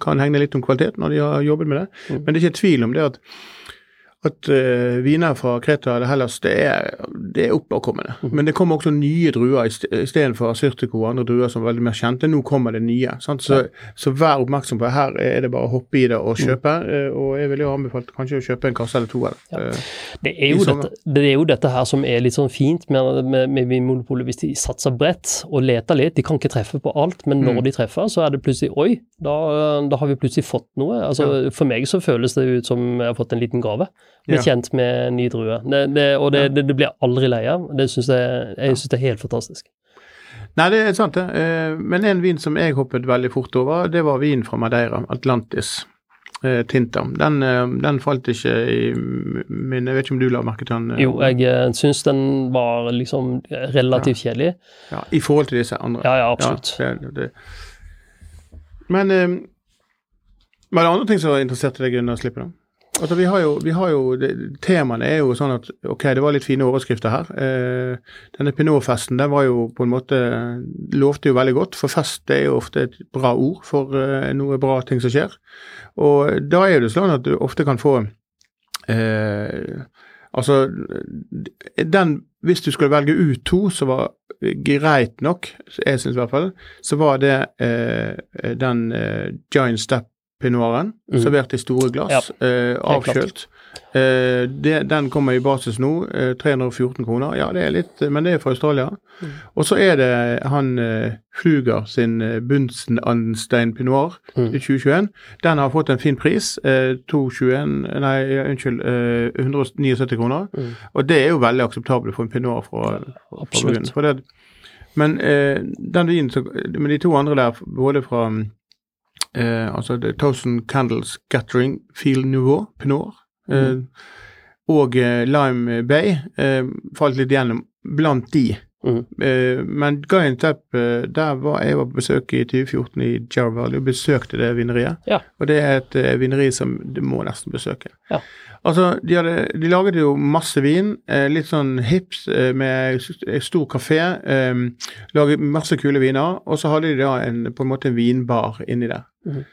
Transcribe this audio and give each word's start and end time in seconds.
kan 0.00 0.20
hegne 0.20 0.42
litt 0.42 0.54
om 0.56 0.64
kvalitet 0.64 0.98
når 1.00 1.14
de 1.14 1.22
har 1.22 1.46
jobbet 1.46 1.70
med 1.70 1.78
det, 1.82 1.86
Mm. 2.10 2.22
men 2.24 2.34
det 2.34 2.40
er 2.40 2.46
ikke 2.48 2.60
tvil 2.60 2.84
om 2.84 2.92
det 2.92 3.02
at 3.02 3.18
at 4.22 4.48
uh, 4.52 4.98
viner 5.00 5.32
fra 5.34 5.54
Kreta 5.64 5.94
eller 5.96 6.06
Hellas, 6.10 6.34
det 6.44 6.50
er, 6.66 6.90
det 7.34 7.46
er 7.46 7.54
oppakommende. 7.56 8.18
Mm. 8.20 8.32
Men 8.36 8.44
det 8.50 8.52
kommer 8.58 8.76
også 8.76 8.90
nye 8.92 9.30
druer 9.32 9.64
ist- 9.70 9.86
istedenfor 9.88 10.52
Syrtico 10.58 11.00
og 11.00 11.06
andre 11.14 11.24
druer 11.24 11.48
som 11.48 11.62
er 11.64 11.70
veldig 11.70 11.84
mer 11.86 11.96
kjente. 11.96 12.28
Nå 12.28 12.42
kommer 12.44 12.72
det 12.76 12.82
nye. 12.84 13.14
Sant? 13.24 13.40
Så, 13.46 13.62
så 13.96 14.12
vær 14.12 14.42
oppmerksom 14.44 14.76
på 14.78 14.84
det. 14.84 14.92
Her 14.92 15.16
er 15.24 15.40
det 15.46 15.50
bare 15.54 15.70
å 15.70 15.72
hoppe 15.72 16.02
i 16.02 16.06
det 16.12 16.18
og 16.20 16.36
kjøpe. 16.36 16.74
Mm. 16.84 17.16
og 17.16 17.30
jeg 17.40 17.48
ville 17.54 17.64
jo 17.64 17.72
anbefalt 17.72 18.12
kanskje 18.16 18.42
å 18.42 18.44
kjøpe 18.50 18.68
en 18.68 18.76
kasse 18.76 18.98
eller 19.00 19.08
to. 19.14 19.22
Eller. 19.24 19.40
Mhm. 19.48 19.56
Ja. 19.56 19.64
Eh, 19.70 19.88
Det 20.28 20.34
er, 20.36 20.52
jo 20.52 20.64
dette, 20.68 20.92
det 21.16 21.24
er 21.24 21.32
jo 21.38 21.44
dette 21.48 21.72
her 21.72 21.84
som 21.88 22.04
er 22.04 22.20
litt 22.20 22.36
sånn 22.36 22.52
fint 22.52 22.84
med, 22.92 23.24
med, 23.24 23.48
med 23.56 23.68
Vinmonopolet, 23.72 24.28
hvis 24.28 24.42
de 24.44 24.52
satser 24.54 24.92
bredt 25.00 25.38
og 25.48 25.64
leter 25.64 25.96
litt. 25.96 26.14
De 26.20 26.22
kan 26.28 26.36
ikke 26.36 26.52
treffe 26.52 26.78
på 26.84 26.92
alt, 26.94 27.24
men 27.26 27.40
når 27.40 27.56
Mm. 27.60 27.64
de 27.64 27.72
treffer, 27.72 28.04
så 28.12 28.26
er 28.26 28.30
det 28.36 28.42
plutselig 28.44 28.70
Oi, 28.76 29.00
da, 29.20 29.80
da 29.88 29.96
har 29.96 30.06
vi 30.12 30.14
plutselig 30.20 30.44
fått 30.44 30.68
noe. 30.76 31.00
Altså, 31.08 31.48
For 31.56 31.64
meg 31.64 31.88
så 31.88 32.00
føles 32.04 32.34
det 32.36 32.44
ut 32.60 32.66
som 32.68 32.84
jeg 33.00 33.06
har 33.08 33.14
fått 33.16 33.32
en 33.32 33.40
liten 33.40 33.60
gave. 33.64 33.88
Blitt 34.28 34.44
Ja. 34.46 34.52
kjent 34.52 34.72
med 34.76 35.06
en 35.08 35.16
ny 35.16 35.28
drue. 35.32 35.60
Det, 35.64 35.94
det, 35.94 36.08
og 36.18 36.32
det, 36.32 36.54
det, 36.54 36.66
det 36.68 36.76
blir 36.76 36.86
jeg 36.90 36.96
aldri 37.02 37.28
lei 37.32 37.44
av. 37.48 37.68
Det 37.76 37.88
synes 37.90 38.08
jeg, 38.12 38.54
jeg 38.58 38.76
syns 38.76 38.88
det 38.92 38.98
er 38.98 39.06
helt 39.08 39.20
fantastisk. 39.20 39.66
Nei, 40.58 40.66
det 40.70 40.80
er 40.88 40.92
sant 40.98 41.14
det. 41.14 41.24
Eh, 41.38 41.76
men 41.78 42.04
en 42.04 42.20
vin 42.22 42.38
som 42.38 42.56
jeg 42.58 42.74
hoppet 42.74 43.06
veldig 43.06 43.30
fort 43.32 43.56
over, 43.56 43.86
det 43.88 44.02
var 44.04 44.18
vin 44.18 44.42
fra 44.44 44.58
Madeira, 44.58 45.04
Atlantis. 45.08 45.86
Tintam. 46.40 46.64
Tinta. 46.70 47.02
Den, 47.20 47.42
eh, 47.42 47.66
den 47.82 47.98
falt 48.00 48.24
ikke 48.32 48.52
i 48.72 48.94
min 48.96 49.86
Jeg 49.86 49.94
vet 49.94 50.06
ikke 50.06 50.14
om 50.14 50.20
du 50.22 50.28
la 50.32 50.40
merke 50.40 50.64
til 50.64 50.72
den? 50.76 50.90
eh, 50.94 51.02
Jo, 51.02 51.10
jeg 51.20 51.42
eh, 51.44 51.72
syns 51.76 52.02
den 52.06 52.22
var 52.54 52.88
liksom 52.96 53.42
relativt 53.74 54.22
kjedelig. 54.22 54.54
Ja, 54.90 55.02
I 55.12 55.20
forhold 55.20 55.46
til 55.50 55.58
disse 55.58 55.76
andre. 55.76 56.00
Ja, 56.04 56.14
ja, 56.22 56.30
absolutt. 56.32 56.70
Ja, 56.80 56.94
det, 56.94 57.12
det. 57.14 57.30
Men 58.88 59.10
eh, 59.10 59.28
var 60.72 60.82
det 60.86 60.90
andre 60.94 61.06
ting 61.06 61.20
som 61.20 61.36
interesserte 61.36 61.84
deg 61.84 61.98
under 62.00 62.16
slippet? 62.16 62.46
da? 62.46 62.50
Altså, 63.00 63.14
vi 63.16 63.24
har 63.24 63.40
jo, 63.40 63.54
vi 63.64 63.72
har 63.72 63.90
jo 63.94 64.16
det, 64.20 64.30
Temaene 64.60 65.06
er 65.08 65.22
jo 65.22 65.34
sånn 65.36 65.54
at 65.54 65.68
ok, 65.88 66.04
det 66.16 66.24
var 66.24 66.34
litt 66.36 66.44
fine 66.44 66.66
overskrifter 66.68 67.12
her. 67.12 67.30
Eh, 67.32 68.18
denne 68.36 68.52
Pinot-festen 68.56 69.20
den 69.20 69.32
var 69.32 69.46
jo 69.46 69.68
på 69.76 69.86
en 69.86 69.92
måte 69.92 70.18
lovte 70.92 71.32
jo 71.32 71.38
veldig 71.38 71.54
godt, 71.56 71.78
for 71.80 71.92
fest 71.92 72.30
er 72.34 72.44
jo 72.44 72.58
ofte 72.58 72.84
et 72.86 72.98
bra 73.14 73.32
ord 73.32 73.64
for 73.64 73.96
eh, 73.96 74.30
noe 74.36 74.60
bra 74.60 74.80
ting 74.84 75.00
som 75.00 75.12
skjer. 75.12 75.32
Og 75.96 76.44
da 76.52 76.66
er 76.68 76.84
det 76.84 76.92
sånn 76.92 77.14
at 77.14 77.24
du 77.24 77.38
ofte 77.38 77.66
kan 77.68 77.80
få 77.80 78.02
eh, 78.92 79.88
Altså, 80.30 80.68
den 81.74 82.20
Hvis 82.46 82.60
du 82.62 82.70
skulle 82.70 82.92
velge 82.92 83.12
ut 83.12 83.40
to 83.44 83.64
som 83.74 83.88
var 83.90 84.12
greit 84.64 85.20
nok, 85.20 85.48
jeg 85.86 86.00
syns 86.00 86.14
i 86.14 86.20
hvert 86.20 86.30
fall, 86.30 86.46
så 86.82 86.96
var 86.96 87.18
det 87.20 87.34
eh, 87.60 88.54
den 88.56 88.92
eh, 88.92 89.34
Giant 89.52 89.80
Step 89.80 90.06
Pinoiren, 90.40 90.92
mm. 91.12 91.18
servert 91.20 91.52
i 91.52 91.58
store 91.58 91.90
glass, 91.92 92.30
eh, 92.40 92.76
avkjølt. 92.80 93.46
Eh, 93.94 94.46
det, 94.64 94.90
den 94.90 95.10
kommer 95.10 95.32
i 95.32 95.40
basis 95.40 95.78
nå, 95.78 96.06
eh, 96.14 96.32
314 96.40 97.04
kroner. 97.04 97.34
Ja, 97.36 97.50
det 97.52 97.62
er 97.66 97.70
litt, 97.74 98.00
men 98.10 98.24
det 98.24 98.32
er 98.32 98.38
fra 98.42 98.50
Australia. 98.54 98.88
Mm. 99.20 99.28
Og 99.54 99.64
så 99.68 99.76
er 99.76 99.96
det 100.00 100.08
han 100.48 100.78
eh, 100.78 101.12
Fluger 101.42 101.84
sin 101.86 102.20
eh, 102.22 102.40
Bunsenanstein 102.40 103.74
Pinot 103.74 104.12
Mm. 104.36 104.54
i 104.54 104.58
2021. 104.58 105.08
Den 105.42 105.58
har 105.58 105.70
fått 105.70 105.90
en 105.90 105.98
fin 105.98 106.16
pris. 106.16 106.58
Eh, 106.64 106.96
221 107.10 108.00
Nei, 108.00 108.16
ja, 108.34 108.44
unnskyld. 108.50 108.80
Eh, 108.80 109.44
179 109.44 110.16
kroner. 110.16 110.46
Mm. 110.56 110.70
Og 110.94 111.08
det 111.08 111.16
er 111.24 111.28
jo 111.28 111.38
veldig 111.42 111.64
akseptabelt 111.64 112.14
for 112.14 112.22
en 112.22 112.30
Pinot 112.30 112.64
fra, 112.70 112.98
fra 113.28 113.42
absolutt. 113.42 113.92
Burgund. 113.94 114.16
Det, 114.16 114.24
men 114.96 115.20
eh, 115.20 115.60
den 115.94 116.08
vinen, 116.08 116.30
så- 116.30 116.44
men 116.78 116.90
de 116.90 116.98
to 116.98 117.14
andre 117.16 117.34
der, 117.36 117.50
både 117.76 118.02
fra 118.02 118.30
eh, 119.36 119.74
altså 119.74 119.96
The 120.00 120.12
Thousand 120.18 120.66
Candles 120.68 121.18
Gathering 121.30 121.80
Field 121.96 122.26
Nouveau 122.26 122.66
Pinot 122.78 123.14
eh, 123.50 123.82
og 124.70 124.96
eh, 124.96 125.24
Lime 125.26 125.82
Bay 125.82 126.16
eh, 126.38 126.64
falt 126.98 127.16
litt 127.18 127.32
gjennom 127.34 127.64
blant 127.96 128.28
de. 128.32 128.56
Mm. 128.86 129.00
Eh, 129.22 129.62
men 129.64 129.98
Guyan 130.08 130.36
Step, 130.38 130.62
eh, 130.74 131.08
der 131.08 131.34
var 131.42 131.62
jeg 131.64 131.76
var 131.76 131.88
på 131.90 131.98
besøk 131.98 132.32
i 132.38 132.44
2014 132.44 133.02
i 133.02 133.10
Jarrow 133.34 133.66
og 133.66 133.82
besøkte 133.84 134.38
det 134.40 134.52
vineriet. 134.56 135.02
Ja. 135.10 135.18
Og 135.40 135.50
det 135.50 135.58
er 135.60 135.80
et 135.80 135.98
vineri 136.20 136.50
som 136.54 136.78
du 136.84 137.02
må 137.02 137.24
nesten 137.26 137.52
besøke. 137.52 137.90
Ja. 138.12 138.22
Altså, 138.62 138.98
de, 139.00 139.14
hadde, 139.16 139.34
de 139.56 139.68
laget 139.72 139.96
jo 139.96 140.10
masse 140.20 140.60
vin, 140.60 140.90
eh, 141.08 141.28
litt 141.32 141.46
sånn 141.48 141.78
hips 141.88 142.26
eh, 142.28 142.50
med 142.52 143.00
stor 143.40 143.64
kafé. 143.72 144.00
Eh, 144.20 144.90
laget 145.16 145.40
masse 145.40 145.78
kule 145.80 146.02
viner, 146.02 146.42
og 146.44 146.58
så 146.60 146.68
hadde 146.74 146.90
de 146.92 146.98
da 147.00 147.14
en, 147.24 147.46
på 147.56 147.64
en 147.64 147.70
måte 147.72 147.88
en 147.88 147.96
vinbar 147.96 148.60
inni 148.68 148.90
der. 148.90 149.06
Mm. 149.24 149.44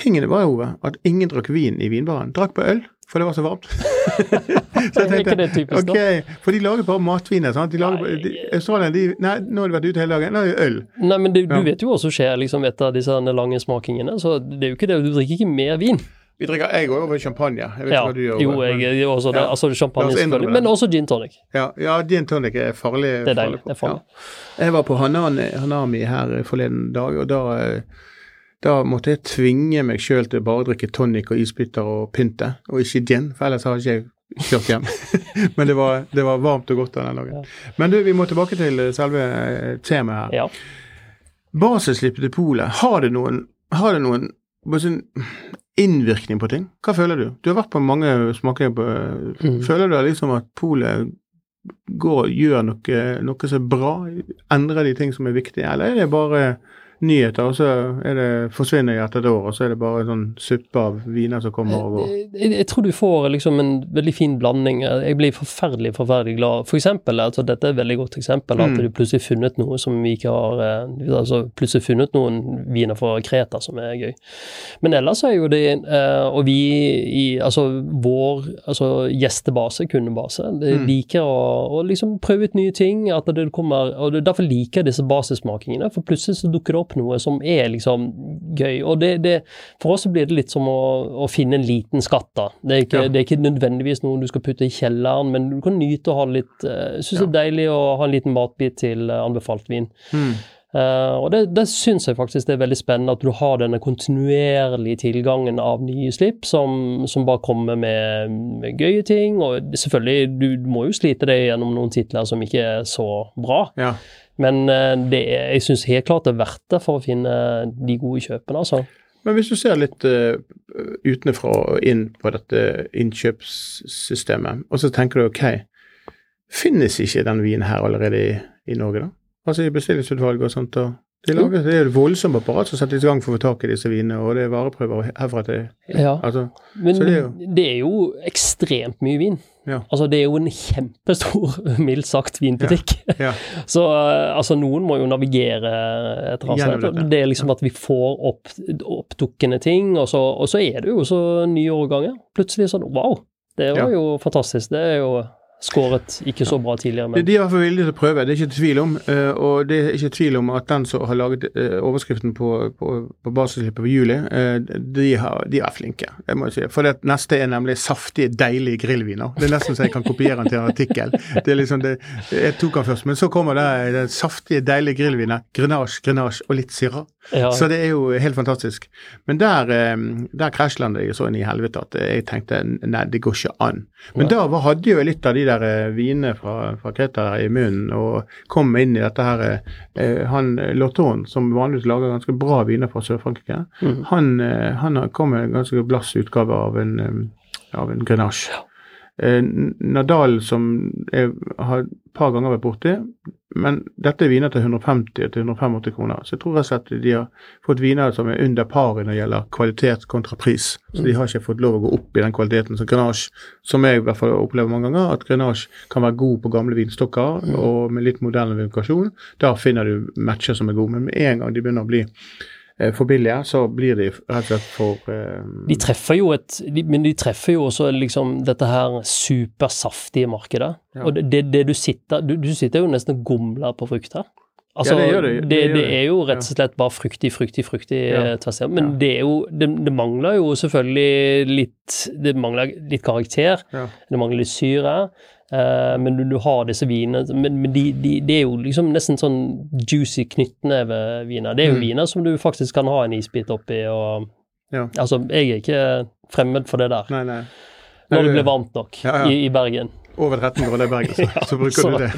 Tingene 0.00 0.30
var 0.32 0.46
jo 0.46 0.54
at 0.64 0.96
ingen 1.04 1.28
drakk 1.28 1.50
vin 1.52 1.76
i 1.84 1.90
vinbaren. 1.92 2.32
Drakk 2.32 2.54
på 2.56 2.64
øl, 2.64 2.80
for 3.12 3.20
det 3.20 3.26
var 3.28 3.36
så 3.36 3.44
varmt. 3.44 3.66
så 4.94 5.04
Er 5.04 5.18
ikke 5.20 5.36
det 5.36 5.50
typisk, 5.52 5.84
da? 5.90 5.92
ok, 5.92 6.32
For 6.40 6.56
de 6.56 6.62
lager 6.64 6.86
bare 6.88 7.02
matviner. 7.04 7.52
sant? 7.52 7.72
De 7.76 7.78
lager, 7.82 8.00
Nei. 8.00 8.22
de, 8.24 8.32
Australia, 8.56 8.88
de, 8.94 9.02
nei, 9.20 9.34
nå 9.44 9.60
har 9.66 9.68
de 9.68 9.76
vært 9.76 9.90
ute 9.90 10.00
hele 10.00 10.16
dagen. 10.16 10.32
Nå 10.32 10.46
er 10.46 10.48
det 10.54 10.64
øl. 10.70 10.78
Nei, 11.04 11.18
men 11.26 11.36
det, 11.36 11.44
Ja. 11.44 11.58
du 11.60 11.68
vet 11.68 11.84
jo 11.84 11.92
hva 11.92 12.00
som 12.00 12.10
skjer 12.16 12.40
liksom 12.40 12.64
etter 12.64 12.96
disse 12.96 13.20
lange 13.28 13.60
smakingene, 13.60 14.16
så 14.24 14.38
det 14.40 14.62
er 14.64 14.72
jo 14.72 14.80
ikke 14.80 14.88
det, 14.88 15.02
du 15.04 15.12
drikker 15.12 15.36
ikke 15.42 15.52
mer 15.52 15.76
vin. 15.84 16.00
Vi 16.42 16.46
drikker, 16.50 16.72
Jeg 16.74 16.88
går 16.90 17.02
over 17.06 17.18
champagne. 17.22 17.62
Jeg 17.78 17.86
vet 17.86 17.92
Ja, 17.94 18.00
hva 18.06 18.12
du 18.16 18.20
gjør. 18.20 18.40
jo, 18.42 18.54
jeg, 18.66 18.76
men- 18.76 19.08
også 19.12 19.32
det, 19.32 19.40
Ja. 19.44 19.50
altså 19.54 19.68
champagne 19.78 20.12
selvfølgelig, 20.16 20.52
men 20.52 20.64
også 20.66 20.88
gin 20.90 21.06
tonic. 21.06 21.36
Ja, 21.54 21.68
ja, 21.78 22.00
gin 22.02 22.26
tonic 22.26 22.54
er 22.56 22.72
farlig. 22.72 23.12
Det 23.26 23.28
er 23.36 23.38
deilig, 23.38 23.60
farlig 23.60 23.64
det 23.64 23.70
er 23.70 23.78
farlig. 23.78 24.00
Ja. 24.58 24.64
Jeg 24.64 24.72
var 24.72 24.82
på 24.88 24.96
Hanani, 24.98 25.46
Hanami 25.62 26.00
her 26.04 26.42
forleden 26.42 26.92
dag, 26.92 27.16
og 27.22 27.28
da, 27.30 27.40
eh, 27.62 27.80
da 28.62 28.74
måtte 28.82 29.10
jeg 29.14 29.22
tvinge 29.22 29.84
meg 29.86 29.98
sjøl 30.02 30.26
til 30.30 30.40
å 30.40 30.44
bare 30.44 30.64
drikke 30.72 30.90
tonic 30.92 31.30
og 31.30 31.38
isbiter 31.38 31.82
og 31.82 32.12
pynte, 32.12 32.56
og 32.70 32.80
ikke 32.82 33.04
gin, 33.06 33.32
for 33.38 33.46
ellers 33.46 33.64
hadde 33.64 33.78
ikke 33.78 33.94
jeg 33.94 34.04
kjørt 34.50 34.68
hjem. 34.72 34.84
Men 35.56 35.66
det 35.70 35.76
var, 35.78 36.04
det 36.12 36.24
var 36.24 36.38
varmt 36.42 36.70
og 36.74 36.76
godt 36.82 36.98
den 36.98 37.16
dagen. 37.22 37.46
Men 37.78 37.90
du, 37.94 38.02
vi 38.02 38.12
må 38.12 38.26
tilbake 38.26 38.56
til 38.58 38.82
selve 38.96 39.22
eh, 39.22 39.76
temaet 39.82 40.32
her. 40.32 40.38
Ja. 40.42 40.48
Basislippet 41.54 42.22
til 42.24 42.30
polet, 42.34 42.68
har 42.82 43.00
det 43.04 43.12
noen, 43.12 43.42
har 43.72 43.92
det 43.92 44.02
noen 44.02 44.30
innvirkning 45.80 46.40
på 46.40 46.50
ting? 46.52 46.68
Hva 46.84 46.94
føler 46.96 47.18
du? 47.18 47.26
Du 47.40 47.50
har 47.50 47.62
vært 47.62 47.72
på 47.72 47.80
mange 47.82 48.10
smaker. 48.36 48.72
på 48.76 48.86
Mm. 49.42 49.62
Føler 49.64 49.88
du 49.88 49.96
liksom 50.02 50.34
at 50.36 50.48
polet 50.58 51.08
går 51.86 52.28
gjør 52.28 52.64
noe, 52.66 53.02
noe 53.22 53.48
som 53.48 53.62
er 53.62 53.68
bra? 53.76 53.94
Endrer 54.52 54.84
de 54.84 54.94
ting 54.98 55.12
som 55.14 55.26
er 55.26 55.36
viktige, 55.36 55.68
eller 55.68 55.92
er 55.92 56.02
det 56.02 56.10
bare 56.10 56.56
nyheter, 57.02 57.48
og 57.50 57.56
så 57.58 57.66
er 58.06 58.14
det, 58.14 58.26
forsvinner 58.54 58.94
de 58.94 59.02
etter 59.02 59.20
et 59.24 59.26
år, 59.30 59.46
og 59.50 59.54
så 59.56 59.64
er 59.66 59.72
det 59.72 59.78
bare 59.80 60.00
en 60.04 60.10
sånn 60.12 60.24
suppe 60.38 60.78
av 60.78 61.00
viner 61.10 61.40
som 61.42 61.50
kommer 61.54 61.82
og 61.82 61.96
går. 61.96 62.06
Jeg, 62.12 62.28
jeg, 62.38 62.50
jeg 62.60 62.66
tror 62.70 62.86
du 62.86 62.92
får 62.94 63.28
liksom 63.34 63.58
en 63.62 63.72
veldig 63.96 64.14
fin 64.14 64.36
blanding. 64.38 64.82
Jeg 64.86 65.16
blir 65.18 65.34
forferdelig, 65.34 65.94
forferdelig 65.98 66.36
glad. 66.38 66.68
For 66.70 66.78
eksempel, 66.78 67.18
altså 67.24 67.42
dette 67.46 67.66
er 67.66 67.74
et 67.74 67.80
veldig 67.82 67.96
godt 68.04 68.18
eksempel, 68.22 68.60
at 68.62 68.70
Mm. 68.72 68.76
du 68.78 68.90
plutselig 68.94 69.22
funnet 69.26 69.58
noe 69.58 69.76
som 69.78 69.96
vi 70.02 70.14
ikke 70.16 70.30
har 70.32 70.60
eh, 70.62 71.16
altså 71.18 71.42
Plutselig 71.58 71.82
funnet 71.84 72.14
noen 72.14 72.38
viner 72.72 72.94
fra 72.96 73.16
Kreta 73.20 73.58
som 73.60 73.76
er 73.82 73.96
gøy. 73.98 74.12
Men 74.82 74.94
ellers 74.94 75.22
er 75.26 75.34
jo 75.34 75.48
det 75.52 75.60
eh, 75.82 76.28
Og 76.32 76.44
vi 76.46 76.54
i 77.12 77.24
altså 77.42 77.66
vår 78.02 78.46
altså 78.68 79.08
gjestebase, 79.10 79.86
kundebase, 79.90 80.46
Mm. 80.62 80.86
liker 80.86 81.20
å, 81.26 81.68
å 81.78 81.82
liksom 81.86 82.18
prøve 82.22 82.44
ut 82.48 82.54
nye 82.54 82.70
ting. 82.72 83.10
at 83.10 83.26
det 83.34 83.50
kommer, 83.52 83.92
og 83.98 84.12
Derfor 84.24 84.42
liker 84.46 84.80
jeg 84.82 84.86
disse 84.86 85.02
basismakingene, 85.02 85.90
for 85.92 86.02
plutselig 86.02 86.36
så 86.40 86.50
dukker 86.52 86.72
det 86.72 86.80
opp 86.80 86.91
noe 86.96 87.18
som 87.22 87.40
er 87.42 87.68
liksom 87.72 88.08
gøy. 88.58 88.82
og 88.84 88.98
det, 89.00 89.10
det 89.24 89.34
For 89.82 89.94
oss 89.96 90.06
blir 90.06 90.26
det 90.26 90.36
litt 90.36 90.50
som 90.54 90.66
å, 90.68 90.78
å 91.24 91.28
finne 91.30 91.56
en 91.58 91.66
liten 91.66 92.02
skatt. 92.04 92.28
da. 92.36 92.48
Det 92.62 92.76
er, 92.76 92.84
ikke, 92.86 93.02
Ja. 93.02 93.08
det 93.08 93.20
er 93.20 93.26
ikke 93.26 93.42
nødvendigvis 93.42 94.02
noe 94.04 94.20
du 94.20 94.26
skal 94.30 94.40
putte 94.44 94.64
i 94.66 94.72
kjelleren, 94.72 95.30
men 95.32 95.50
du 95.50 95.60
kan 95.64 95.78
nyte 95.78 96.12
å 96.12 96.18
ha 96.22 96.24
litt 96.26 96.66
Jeg 96.66 97.04
Syns 97.06 97.20
det 97.24 97.28
er 97.28 97.36
deilig 97.38 97.68
å 97.72 97.96
ha 98.00 98.04
en 98.04 98.12
liten 98.14 98.32
matbit 98.36 98.76
til 98.82 99.08
eh, 99.10 99.22
anbefalt 99.24 99.68
vin. 99.72 99.88
Mm. 100.12 100.34
Eh, 100.72 101.14
og 101.20 101.26
det, 101.34 101.42
det 101.52 101.66
syns 101.68 102.06
jeg 102.08 102.16
faktisk 102.16 102.48
det 102.48 102.54
er 102.54 102.62
veldig 102.62 102.78
spennende, 102.78 103.12
at 103.12 103.24
du 103.24 103.28
har 103.36 103.58
denne 103.60 103.80
kontinuerlige 103.82 105.02
tilgangen 105.04 105.60
av 105.60 105.82
nye 105.84 106.08
slipp 106.14 106.46
som, 106.48 107.04
som 107.10 107.26
bare 107.28 107.42
kommer 107.44 107.76
med, 107.76 108.32
med 108.62 108.80
gøye 108.80 109.04
ting. 109.04 109.42
Og 109.44 109.76
selvfølgelig, 109.76 110.32
du, 110.40 110.48
du 110.64 110.70
må 110.72 110.86
jo 110.88 110.96
slite 110.96 111.28
deg 111.28 111.44
gjennom 111.50 111.74
noen 111.76 111.92
titler 111.92 112.24
som 112.28 112.40
ikke 112.44 112.64
er 112.78 112.88
så 112.88 113.08
bra. 113.36 113.66
Ja. 113.80 113.92
Men 114.40 114.64
uh, 114.72 114.96
det 115.12 115.22
jeg 115.28 115.62
syns 115.66 115.84
helt 115.90 116.08
klart 116.08 116.24
det 116.24 116.32
er 116.32 116.40
verdt 116.40 116.64
det 116.72 116.80
for 116.80 116.98
å 116.98 117.04
finne 117.04 117.34
de 117.68 117.98
gode 118.00 118.24
kjøpene, 118.24 118.64
altså. 118.64 118.80
Men 119.22 119.36
hvis 119.36 119.52
du 119.52 119.58
ser 119.60 119.76
litt 119.78 120.02
uh, 120.08 120.40
utenfra 121.04 121.52
og 121.52 121.84
inn 121.86 122.08
på 122.18 122.32
dette 122.32 122.88
innkjøpssystemet, 122.96 124.64
og 124.72 124.80
så 124.80 124.90
tenker 124.94 125.20
du 125.20 125.28
ok, 125.28 125.44
finnes 126.52 126.96
ikke 127.04 127.26
den 127.28 127.44
vinen 127.44 127.68
her 127.68 127.84
allerede 127.84 128.22
i, 128.24 128.32
i 128.72 128.78
Norge, 128.80 129.04
da? 129.04 129.12
Altså 129.46 129.62
i 129.66 129.70
bestillingsutvalget 129.74 130.42
og 130.42 130.50
sånt. 130.50 130.76
og 130.76 130.92
de 131.26 131.34
lager, 131.34 131.62
Det 131.62 131.74
er 131.74 131.84
et 131.86 131.94
voldsomt 131.94 132.34
apparat 132.34 132.66
som 132.66 132.78
settes 132.78 133.04
i 133.04 133.06
gang 133.06 133.20
for 133.22 133.30
å 133.32 133.36
få 133.36 133.40
tak 133.44 133.64
i 133.64 133.68
disse 133.70 133.86
vinene, 133.90 134.16
og 134.18 134.34
det 134.34 134.42
er 134.44 134.48
vareprøver 134.50 135.12
herfra 135.18 135.42
til 135.46 135.68
Ja. 135.88 136.16
altså, 136.22 136.48
Men 136.76 136.94
Så 136.96 137.04
det 137.04 137.12
er 137.14 137.20
jo- 137.22 137.54
det 137.54 137.66
er 137.68 137.78
jo 137.78 138.14
ekstremt 138.26 138.96
mye 139.02 139.18
vin. 139.18 139.38
Ja. 139.66 139.78
Altså 139.92 140.08
Det 140.10 140.18
er 140.18 140.22
jo 140.24 140.34
en 140.36 140.46
kjempestor, 140.50 141.78
mildt 141.78 142.06
sagt, 142.06 142.40
vinbutikk. 142.40 143.04
Ja. 143.20 143.32
Så 143.66 143.84
eh, 143.86 144.36
altså 144.36 144.56
noen 144.58 144.82
må 144.82 144.98
jo 144.98 145.06
navigere 145.06 146.34
et 146.34 146.42
eller 146.42 146.52
annet 146.52 146.80
sted. 146.82 147.10
Det 147.10 147.20
er 147.22 147.26
liksom 147.26 147.50
at 147.50 147.60
vi 147.62 147.70
får 147.70 148.18
opp 148.32 148.48
oppdukkende 148.84 149.60
ting, 149.60 149.96
og 149.98 150.08
så, 150.08 150.18
og 150.18 150.48
så 150.48 150.58
er 150.58 150.80
det 150.80 150.88
jo 150.90 151.04
så 151.04 151.46
nye 151.46 151.70
årganger. 151.70 152.14
Plutselig 152.34 152.68
sånn 152.72 152.82
wow, 152.92 153.14
det 153.56 153.76
var 153.76 153.90
jo 153.92 154.18
fantastisk. 154.18 154.70
Det 154.70 154.80
er 154.80 154.96
jo 154.98 155.22
skåret 155.62 156.18
ikke 156.26 156.46
så 156.48 156.58
bra 156.62 156.74
tidligere, 156.80 157.08
men 157.12 157.24
de 157.26 157.34
er 157.34 157.38
i 157.38 157.42
hvert 157.42 157.52
fall 157.52 157.62
villige 157.62 157.86
til 157.86 157.94
å 157.94 157.98
prøve, 158.00 158.24
det 158.26 158.34
er 158.34 158.40
ikke 158.40 158.56
tvil 158.56 158.80
om. 158.82 158.96
eh, 159.06 159.30
og 159.30 159.68
det 159.70 159.78
er 159.78 159.96
ikke 159.98 160.10
tvil 160.16 160.38
om 160.40 160.50
at 160.56 160.66
den 160.72 160.86
som 160.90 161.04
har 161.06 161.18
laget 161.18 161.46
eh, 161.54 161.76
overskriften 161.78 162.34
på, 162.34 162.50
på, 162.78 162.94
på 163.22 163.34
basisslippet 163.36 163.78
på 163.82 163.90
juli, 163.90 164.16
eh, 164.18 164.56
de, 164.98 165.08
har, 165.22 165.44
de 165.52 165.62
er 165.62 165.74
flinke. 165.76 166.10
det 166.26 166.36
må 166.36 166.50
jeg 166.50 166.56
si. 166.56 166.66
For 166.74 166.88
det 166.88 166.96
neste 167.06 167.38
er 167.38 167.50
nemlig 167.52 167.78
saftige, 167.78 168.32
deilige 168.42 168.82
grillviner. 168.86 169.34
Det 169.38 169.46
er 169.48 169.54
nesten 169.54 169.78
så 169.78 169.86
jeg 169.86 169.94
kan 169.94 170.06
kopiere 170.06 170.40
den 170.42 170.50
til 170.50 170.58
en 170.60 170.70
artikkel. 170.72 171.14
Det 171.44 171.54
er 171.54 171.60
liksom 171.60 171.82
det, 171.84 171.96
Jeg 172.32 172.58
tok 172.60 172.80
den 172.80 172.88
først, 172.90 173.06
men 173.06 173.16
så 173.18 173.30
kommer 173.32 173.58
det, 173.58 173.68
det 173.94 174.06
saftige, 174.10 174.64
deilige 174.66 174.98
grillviner. 175.04 175.46
Grenache, 175.54 176.02
grenache 176.04 176.42
og 176.48 176.58
litt 176.58 176.74
syrah. 176.74 177.06
Ja, 177.30 177.52
Så 177.52 177.68
det 177.70 177.78
er 177.78 177.92
jo 177.92 178.10
helt 178.10 178.34
fantastisk. 178.34 178.88
Men 179.30 179.38
der, 179.38 179.70
eh, 179.70 179.96
der 180.32 180.50
krasjlandet 180.50 181.06
jeg 181.06 181.16
så 181.16 181.28
inn 181.28 181.38
i 181.38 181.44
helvete 181.46 181.84
at 181.84 181.94
jeg 181.98 182.24
tenkte 182.28 182.62
nei, 182.64 183.04
det 183.10 183.22
går 183.22 183.36
ikke 183.38 183.54
an. 183.62 183.84
Men 184.18 184.30
da 184.32 184.42
hadde 184.64 184.90
jo 184.90 184.98
jeg 184.98 185.08
litt 185.08 185.28
av 185.28 185.38
de 185.38 185.44
der 185.46 185.66
eh, 185.66 185.92
vinene 185.94 186.34
fra, 186.38 186.74
fra 186.82 186.94
Kreta 186.96 187.28
i 187.40 187.48
munnen 187.52 187.92
og 187.94 188.32
kom 188.52 188.74
inn 188.76 188.96
i 188.98 189.04
dette 189.04 189.26
her 189.26 189.44
eh, 189.46 190.24
Han 190.32 190.56
Lotton, 190.74 191.24
som 191.30 191.52
vanligvis 191.54 191.86
lager 191.88 192.12
ganske 192.12 192.34
bra 192.36 192.62
viner 192.68 192.90
fra 192.90 193.04
Sør-Frankrike, 193.04 193.64
mm. 193.80 194.02
han, 194.10 194.34
han 194.82 195.00
kom 195.14 195.32
med 195.36 195.46
en 195.46 195.56
ganske 195.60 195.86
blass 195.86 196.14
utgave 196.18 196.54
av 196.54 196.78
en, 196.80 196.98
av 197.78 197.92
en 197.92 198.04
Grenache. 198.04 198.62
Eh, 199.20 199.42
Nadal, 199.78 200.40
som 200.40 200.90
jeg 201.12 201.32
har 201.58 201.84
et 201.84 201.90
par 202.16 202.32
ganger 202.32 202.54
vært 202.54 202.64
borti, 202.64 202.92
men 203.54 203.82
dette 204.00 204.24
er 204.24 204.30
viner 204.32 204.48
til 204.52 204.64
150-185 204.64 205.92
kroner. 205.92 206.22
Så 206.24 206.34
jeg 206.34 206.40
tror 206.42 206.54
rett 206.56 206.64
og 206.64 206.68
slett 206.70 207.02
de 207.04 207.12
har 207.12 207.50
fått 207.66 207.82
viner 207.84 208.14
som 208.16 208.30
er 208.32 208.40
under 208.40 208.64
paret 208.68 209.04
når 209.04 209.12
det 209.12 209.18
gjelder 209.18 209.50
kvalitet 209.52 210.06
kontra 210.08 210.38
pris. 210.40 210.70
Så 210.94 211.04
de 211.04 211.12
har 211.16 211.28
ikke 211.28 211.44
fått 211.50 211.60
lov 211.60 211.76
å 211.76 211.82
gå 211.84 211.92
opp 211.98 212.16
i 212.16 212.24
den 212.24 212.32
kvaliteten 212.32 212.80
som 212.80 212.88
Grenache, 212.88 213.28
som 213.60 213.84
jeg 213.84 214.00
i 214.00 214.04
hvert 214.06 214.20
fall 214.20 214.32
opplever 214.38 214.72
mange 214.72 214.88
ganger, 214.88 215.12
at 215.12 215.26
Grenache 215.28 215.68
kan 215.92 216.06
være 216.06 216.18
god 216.24 216.40
på 216.44 216.54
gamle 216.56 216.78
vinstokker, 216.78 217.52
og 217.60 217.92
med 217.92 218.08
litt 218.08 218.24
moderne 218.24 218.56
vindikasjon. 218.56 219.12
Da 219.44 219.52
finner 219.60 219.88
du 219.88 220.08
matcher 220.16 220.56
som 220.56 220.72
er 220.72 220.78
gode. 220.78 220.96
Men 220.96 221.10
med 221.10 221.20
en 221.20 221.44
gang 221.44 221.52
de 221.52 221.64
begynner 221.64 221.84
å 221.84 221.92
bli 221.92 222.06
for 222.96 223.08
billige, 223.08 223.38
så 223.46 223.64
blir 223.70 223.96
de 223.98 224.08
rett 224.10 224.42
og 224.42 224.48
slett 224.48 224.68
for 224.74 225.12
eh, 225.12 225.42
De 225.68 225.78
treffer 225.80 226.18
jo 226.18 226.32
et 226.34 226.58
de, 226.74 226.82
Men 226.82 227.06
de 227.06 227.14
treffer 227.18 227.56
jo 227.56 227.68
også 227.68 227.90
liksom 227.94 228.40
dette 228.48 228.66
her 228.66 228.98
supersaftige 229.06 230.30
markedet. 230.30 230.74
Ja. 230.96 231.06
Og 231.06 231.16
det, 231.16 231.28
det, 231.32 231.44
det 231.54 231.66
du 231.70 231.74
sitter 231.78 232.24
du, 232.26 232.34
du 232.40 232.50
sitter 232.56 232.82
jo 232.82 232.90
nesten 232.90 233.18
og 233.18 233.26
gomler 233.28 233.76
på 233.78 233.88
frukt 233.92 234.16
her. 234.18 234.26
Altså, 234.74 234.94
Ja, 234.94 235.00
det 235.02 235.08
gjør 235.12 235.22
det. 235.22 235.30
det, 235.34 235.48
Det 235.50 235.58
det, 235.62 235.74
det. 235.74 235.94
er 235.98 236.04
jo 236.06 236.22
rett 236.24 236.38
og 236.38 236.56
slett 236.56 236.76
bare 236.80 236.90
fruktig, 236.90 237.30
fruktig, 237.32 237.64
fruktig 237.66 237.98
Ja. 238.08 238.22
ja. 238.30 238.36
tvers 238.40 238.60
igjennom. 238.60 238.74
Men 238.74 238.84
Ja. 238.92 238.98
det 238.98 239.10
er 239.16 239.20
jo 239.20 239.46
det, 239.50 239.68
det 239.84 239.92
mangler 239.92 240.34
jo 240.38 240.54
selvfølgelig 240.56 241.46
litt 241.46 242.08
Det 242.22 242.34
mangler 242.36 242.72
litt 242.90 243.02
karakter. 243.04 243.60
Det 243.72 244.18
mangler 244.18 244.38
litt 244.38 244.48
syre. 244.48 245.10
Uh, 245.52 245.98
men 246.00 246.16
du, 246.16 246.24
du 246.24 246.38
har 246.38 246.64
disse 246.64 246.86
vinene 246.88 247.26
Men, 247.28 247.58
men 247.60 247.72
de, 247.74 247.92
de, 247.92 248.20
de 248.24 248.32
er 248.38 248.46
jo 248.46 248.56
liksom 248.56 248.86
nesten 248.94 249.18
sånn 249.20 249.68
juicy 249.84 250.24
knyttneveviner. 250.24 251.54
Det 251.54 251.64
er 251.66 251.68
jo 251.72 251.76
Mm. 251.76 251.80
viner 251.82 252.06
som 252.08 252.24
du 252.24 252.36
faktisk 252.38 252.74
kan 252.74 252.86
ha 252.86 253.02
en 253.04 253.12
isbit 253.12 253.50
oppi 253.50 253.82
og 253.86 254.28
Ja. 254.72 254.86
Altså, 254.98 255.18
jeg 255.28 255.50
er 255.50 255.56
ikke 255.60 256.08
fremmed 256.32 256.66
for 256.66 256.78
det 256.78 256.88
der. 256.88 257.04
Nei, 257.10 257.24
nei. 257.24 257.42
Når 258.10 258.22
det 258.24 258.32
blir 258.32 258.44
varmt 258.44 258.74
nok. 258.74 258.96
I, 259.28 259.44
i 259.44 259.48
Bergen. 259.50 259.90
Over 260.16 260.36
13 260.36 260.68
grader 260.68 260.84
i 260.84 260.88
Bergen, 260.88 261.14
så, 261.14 261.26
så 261.48 261.56
bruker 261.56 261.70
så 261.70 261.90
du 261.90 261.98
det. 261.98 262.10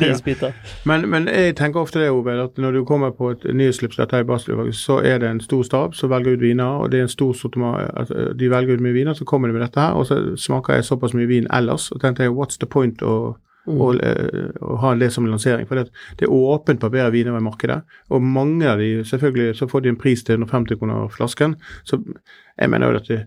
Ja. 0.43 0.51
Men, 0.85 1.09
men 1.11 1.29
jeg 1.29 1.55
tenker 1.57 1.81
ofte 1.81 2.01
det, 2.03 2.11
Obed, 2.11 2.41
at 2.41 2.59
når 2.59 2.73
du 2.73 2.85
kommer 2.85 3.13
på 3.15 3.31
et 3.31 3.45
nyhetsslipp 3.55 3.95
dette 3.97 4.19
i 4.19 4.27
Baselutvalget, 4.27 4.75
så 4.75 4.99
er 4.99 5.21
det 5.23 5.31
en 5.31 5.41
stor 5.41 5.63
stab 5.63 5.95
som 5.95 6.11
velger 6.11 6.35
ut 6.35 6.43
viner, 6.43 6.83
og 6.83 6.91
det 6.91 6.99
er 6.99 7.07
en 7.07 7.13
stor 7.13 7.33
sortiment 7.39 7.79
altså, 7.95 8.33
De 8.35 8.51
velger 8.51 8.75
ut 8.75 8.83
mye 8.83 8.97
viner, 8.97 9.15
så 9.15 9.25
kommer 9.25 9.49
de 9.49 9.55
med 9.55 9.63
dette 9.63 9.81
her, 9.81 9.95
og 9.95 10.09
så 10.11 10.19
smaker 10.37 10.75
jeg 10.75 10.89
såpass 10.89 11.15
mye 11.15 11.31
vin 11.31 11.47
ellers, 11.55 11.91
og 11.93 12.03
tenkte 12.03 12.27
jeg 12.27 12.35
what's 12.35 12.59
the 12.59 12.67
point 12.67 13.03
å, 13.03 13.15
å, 13.71 13.93
eh, 13.95 14.51
å 14.61 14.81
ha 14.83 14.95
det 14.99 15.13
som 15.15 15.31
lansering? 15.31 15.69
For 15.71 15.79
det, 15.79 15.95
det 16.19 16.27
er 16.27 16.35
åpent 16.35 16.83
på 16.83 16.91
bedre 16.91 17.15
viner 17.15 17.39
i 17.39 17.47
markedet, 17.47 17.79
og 18.11 18.27
mange 18.27 18.67
av 18.71 18.83
de, 18.83 19.05
selvfølgelig, 19.07 19.55
så 19.61 19.71
får 19.71 19.87
de 19.87 19.95
en 19.95 20.03
pris 20.03 20.27
til 20.27 20.43
150 20.43 20.83
kroner 20.83 21.07
flasken, 21.15 21.57
så 21.87 22.03
jeg 22.59 22.71
mener 22.71 22.91
jo 22.91 23.03
at 23.05 23.11
det, 23.13 23.25